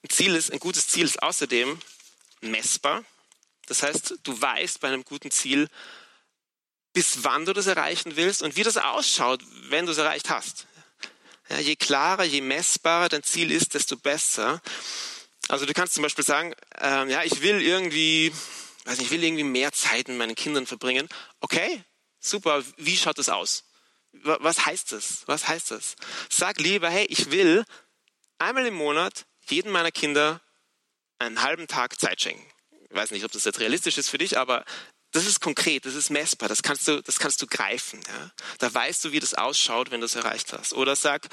Ein 0.04 0.10
Ziel 0.10 0.36
ist, 0.36 0.52
ein 0.52 0.60
gutes 0.60 0.90
Ziel 0.90 1.06
ist 1.06 1.24
außerdem 1.24 1.80
messbar. 2.42 3.06
Das 3.68 3.84
heißt, 3.84 4.16
du 4.24 4.42
weißt 4.42 4.82
bei 4.82 4.90
einem 4.90 5.06
guten 5.06 5.32
Ziel, 5.32 5.70
bis 6.98 7.24
wann 7.24 7.46
du 7.46 7.54
das 7.54 7.68
erreichen 7.68 8.16
willst 8.16 8.42
und 8.42 8.56
wie 8.56 8.64
das 8.64 8.76
ausschaut, 8.76 9.44
wenn 9.70 9.86
du 9.86 9.92
es 9.92 10.00
erreicht 10.00 10.32
hast. 10.32 10.66
Ja, 11.48 11.60
je 11.60 11.76
klarer, 11.76 12.24
je 12.24 12.42
messbarer 12.42 13.08
dein 13.08 13.22
Ziel 13.22 13.52
ist, 13.52 13.76
desto 13.76 13.98
besser. 13.98 14.60
Also 15.48 15.68
du 15.68 15.74
kannst 15.74 15.94
zum 15.94 16.02
Beispiel 16.02 16.26
sagen, 16.26 16.56
ähm, 16.82 17.08
ja, 17.12 17.22
ich 17.22 17.44
will 17.44 17.62
irgendwie, 17.62 18.34
weiß 18.86 18.98
ich 18.98 19.12
will 19.12 19.24
irgendwie 19.24 19.44
mehr 19.44 19.72
Zeit 19.74 20.08
mit 20.08 20.18
meinen 20.18 20.34
Kindern 20.34 20.66
verbringen. 20.66 21.08
Okay, 21.40 21.84
super. 22.20 22.64
Wie 22.78 22.98
schaut 22.98 23.20
das 23.20 23.30
aus? 23.30 23.66
Was 24.14 24.66
heißt 24.66 24.92
das? 24.92 25.22
Was 25.28 25.48
heißt 25.48 25.70
das? 25.70 25.98
Sag 26.32 26.60
lieber, 26.60 26.90
hey, 26.90 27.06
ich 27.12 27.30
will 27.30 27.64
einmal 28.40 28.66
im 28.66 28.74
Monat 28.74 29.28
jedem 29.48 29.72
meiner 29.72 29.92
Kinder 29.92 30.42
einen 31.20 31.44
halben 31.44 31.68
Tag 31.68 32.00
Zeit 32.00 32.22
schenken. 32.22 32.44
Ich 32.90 32.96
weiß 32.96 33.12
nicht, 33.12 33.24
ob 33.24 33.32
das 33.32 33.46
jetzt 33.46 33.60
realistisch 33.60 34.00
ist 34.00 34.10
für 34.10 34.18
dich, 34.18 34.40
aber 34.40 34.66
das 35.18 35.26
ist 35.26 35.42
konkret, 35.42 35.86
das 35.86 35.96
ist 35.96 36.12
messbar, 36.12 36.48
das 36.48 36.62
kannst 36.62 36.88
du, 36.88 37.02
das 37.02 37.18
kannst 37.18 37.42
du 37.42 37.48
greifen. 37.48 38.00
Ja? 38.08 38.32
Da 38.60 38.72
weißt 38.72 39.04
du, 39.04 39.12
wie 39.12 39.20
das 39.20 39.34
ausschaut, 39.34 39.90
wenn 39.90 40.00
du 40.00 40.06
es 40.06 40.14
erreicht 40.14 40.54
hast. 40.54 40.74
Oder 40.74 40.96
sag, 40.96 41.28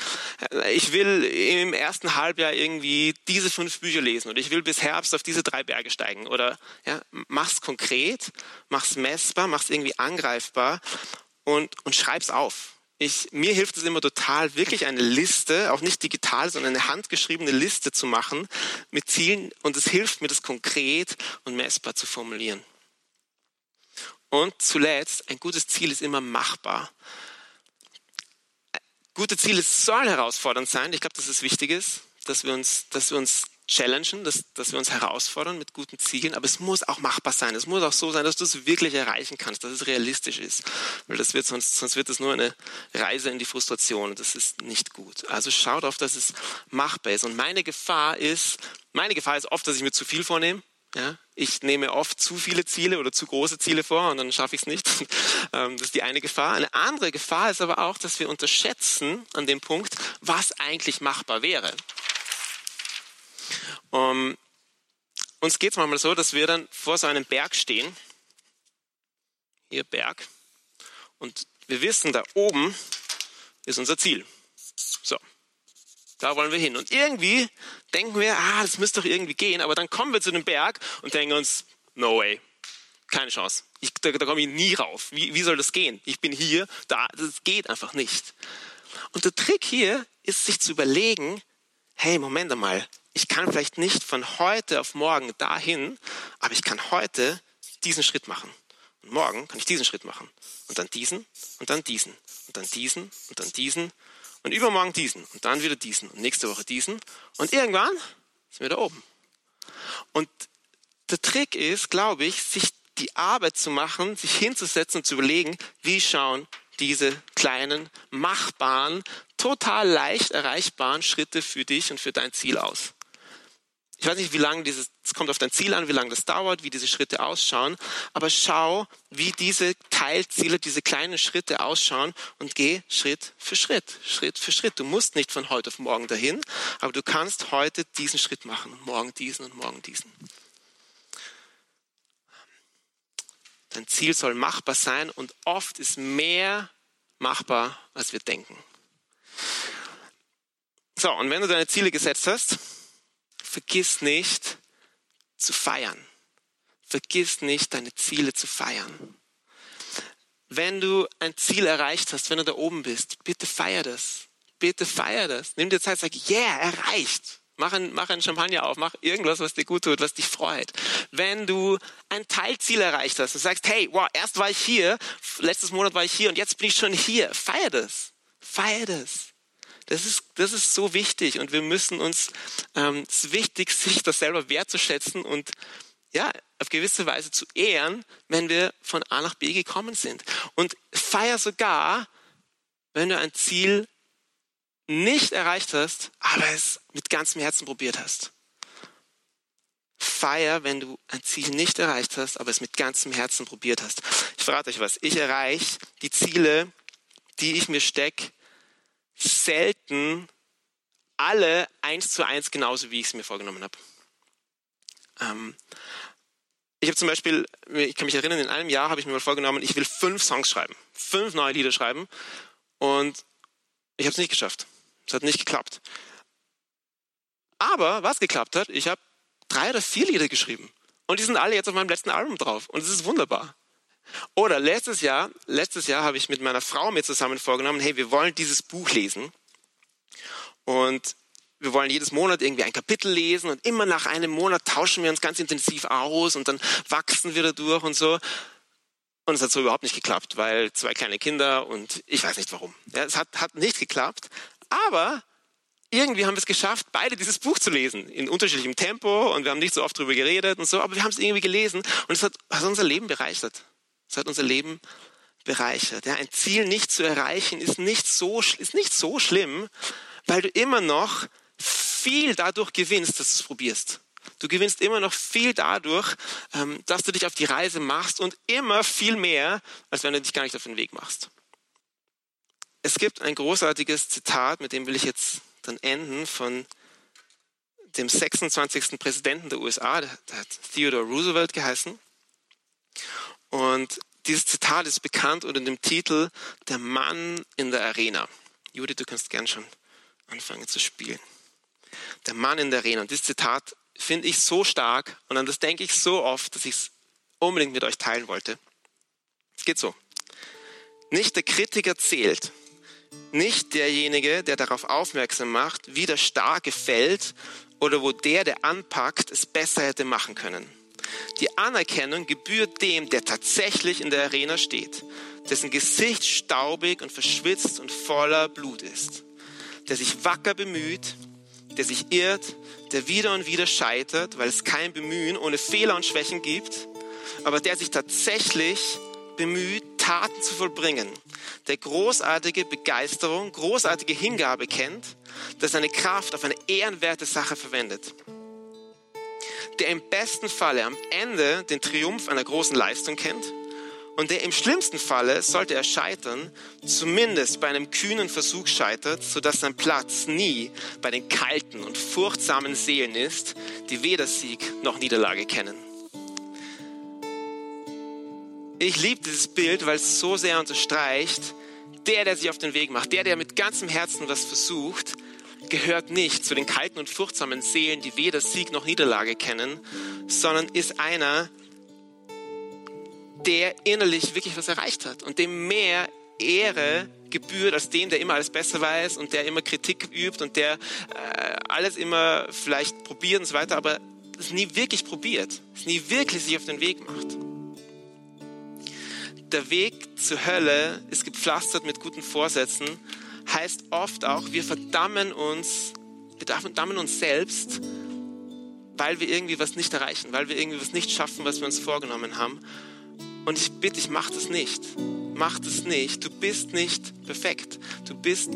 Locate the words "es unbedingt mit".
306.74-307.84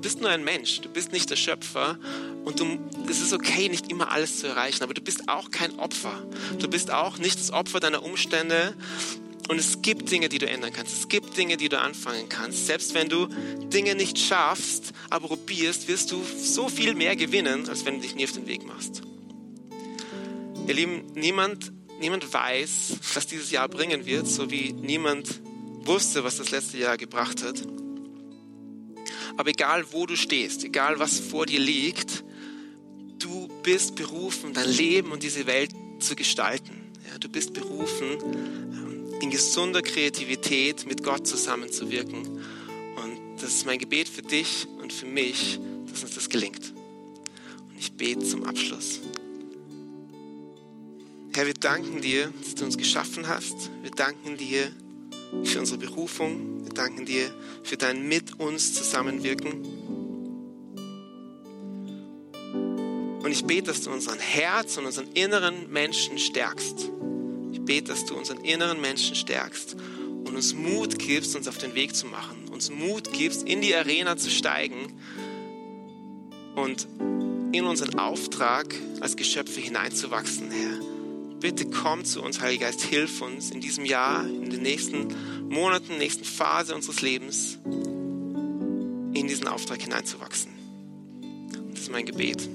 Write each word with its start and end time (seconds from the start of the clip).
bist 0.00 0.20
nur 0.20 0.30
ein 0.30 0.44
Mensch. 0.44 0.80
Du 0.80 0.88
bist 0.88 1.10
nicht 1.10 1.30
der 1.30 1.36
Schöpfer. 1.36 1.98
Und 2.44 2.60
du, 2.60 2.78
es 3.08 3.20
ist 3.20 3.32
okay, 3.32 3.68
nicht 3.68 3.90
immer 3.90 4.12
alles 4.12 4.38
zu 4.40 4.46
erreichen. 4.46 4.84
Aber 4.84 4.94
du 4.94 5.00
bist 5.00 5.28
auch 5.28 5.50
kein 5.50 5.78
Opfer. 5.78 6.22
Du 6.58 6.68
bist 6.68 6.90
auch 6.90 7.18
nicht 7.18 7.40
das 7.40 7.50
Opfer 7.50 7.80
deiner 7.80 8.02
Umstände. 8.02 8.74
Und 9.48 9.58
es 9.58 9.82
gibt 9.82 10.10
Dinge, 10.10 10.28
die 10.28 10.38
du 10.38 10.46
ändern 10.46 10.72
kannst. 10.72 10.92
Es 10.92 11.08
gibt 11.08 11.36
Dinge, 11.36 11.56
die 11.56 11.68
du 11.68 11.80
anfangen 11.80 12.28
kannst. 12.28 12.66
Selbst 12.66 12.94
wenn 12.94 13.08
du 13.08 13.28
Dinge 13.72 13.94
nicht 13.94 14.18
schaffst, 14.18 14.92
aber 15.10 15.28
probierst, 15.28 15.88
wirst 15.88 16.12
du 16.12 16.22
so 16.38 16.68
viel 16.68 16.94
mehr 16.94 17.16
gewinnen, 17.16 17.68
als 17.68 17.84
wenn 17.84 17.96
du 17.96 18.00
dich 18.02 18.14
nie 18.14 18.24
auf 18.24 18.32
den 18.32 18.46
Weg 18.46 18.66
machst. 18.66 19.02
Ihr 20.66 20.74
Lieben, 20.74 21.06
niemand 21.14 21.72
niemand 22.00 22.32
weiß, 22.32 22.96
was 23.14 23.26
dieses 23.26 23.50
Jahr 23.50 23.68
bringen 23.68 24.06
wird, 24.06 24.26
so 24.26 24.50
wie 24.50 24.72
niemand 24.72 25.40
wusste, 25.84 26.24
was 26.24 26.36
das 26.36 26.50
letzte 26.50 26.78
Jahr 26.78 26.96
gebracht 26.96 27.42
hat. 27.42 27.62
Aber 29.36 29.50
egal, 29.50 29.84
wo 29.92 30.06
du 30.06 30.16
stehst, 30.16 30.64
egal, 30.64 30.98
was 30.98 31.20
vor 31.20 31.46
dir 31.46 31.60
liegt, 31.60 32.24
du 33.18 33.48
bist 33.62 33.94
berufen, 33.94 34.52
dein 34.52 34.68
Leben 34.68 35.12
und 35.12 35.22
diese 35.22 35.46
Welt 35.46 35.70
zu 36.00 36.16
gestalten. 36.16 36.92
Ja, 37.10 37.18
du 37.18 37.28
bist 37.28 37.52
berufen, 37.52 38.18
in 39.20 39.30
gesunder 39.30 39.82
Kreativität 39.82 40.86
mit 40.86 41.02
Gott 41.02 41.26
zusammenzuwirken. 41.26 42.26
Und 42.26 43.18
das 43.40 43.54
ist 43.54 43.66
mein 43.66 43.78
Gebet 43.78 44.08
für 44.08 44.22
dich 44.22 44.66
und 44.80 44.92
für 44.92 45.06
mich, 45.06 45.58
dass 45.90 46.02
uns 46.02 46.14
das 46.14 46.28
gelingt. 46.28 46.72
Und 47.68 47.78
ich 47.78 47.92
bete 47.92 48.24
zum 48.24 48.44
Abschluss. 48.44 49.00
Herr, 51.34 51.46
wir 51.46 51.54
danken 51.54 52.00
dir, 52.00 52.32
dass 52.42 52.54
du 52.56 52.64
uns 52.64 52.76
geschaffen 52.76 53.28
hast. 53.28 53.70
Wir 53.82 53.92
danken 53.92 54.36
dir 54.36 54.72
für 55.44 55.60
unsere 55.60 55.78
Berufung. 55.78 56.64
Wir 56.64 56.72
danken 56.72 57.06
dir 57.06 57.32
für 57.62 57.76
dein 57.76 58.08
mit 58.08 58.40
uns 58.40 58.74
zusammenwirken. 58.74 59.64
Und 63.22 63.30
ich 63.30 63.44
bete, 63.44 63.68
dass 63.68 63.82
du 63.82 63.90
unseren 63.90 64.18
Herz 64.18 64.78
und 64.78 64.86
unseren 64.86 65.12
inneren 65.12 65.70
Menschen 65.70 66.18
stärkst. 66.18 66.90
Bete, 67.68 67.92
dass 67.92 68.06
du 68.06 68.16
unseren 68.16 68.42
inneren 68.44 68.80
Menschen 68.80 69.14
stärkst 69.14 69.76
und 70.24 70.34
uns 70.34 70.54
Mut 70.54 70.98
gibst, 70.98 71.36
uns 71.36 71.46
auf 71.46 71.58
den 71.58 71.74
Weg 71.74 71.94
zu 71.94 72.06
machen. 72.06 72.48
Uns 72.50 72.70
Mut 72.70 73.12
gibst, 73.12 73.46
in 73.46 73.60
die 73.60 73.74
Arena 73.74 74.16
zu 74.16 74.30
steigen 74.30 74.94
und 76.56 76.88
in 77.52 77.64
unseren 77.66 77.98
Auftrag 77.98 78.74
als 79.00 79.16
Geschöpfe 79.16 79.60
hineinzuwachsen, 79.60 80.50
Herr. 80.50 80.80
Bitte 81.40 81.66
komm 81.66 82.06
zu 82.06 82.22
uns, 82.22 82.40
Heiliger 82.40 82.66
Geist, 82.66 82.80
hilf 82.80 83.20
uns 83.20 83.50
in 83.50 83.60
diesem 83.60 83.84
Jahr, 83.84 84.26
in 84.26 84.48
den 84.48 84.62
nächsten 84.62 85.08
Monaten, 85.50 85.98
nächsten 85.98 86.24
Phase 86.24 86.74
unseres 86.74 87.02
Lebens, 87.02 87.58
in 87.66 89.26
diesen 89.28 89.46
Auftrag 89.46 89.82
hineinzuwachsen. 89.82 90.52
Das 91.70 91.82
ist 91.82 91.92
mein 91.92 92.06
Gebet. 92.06 92.48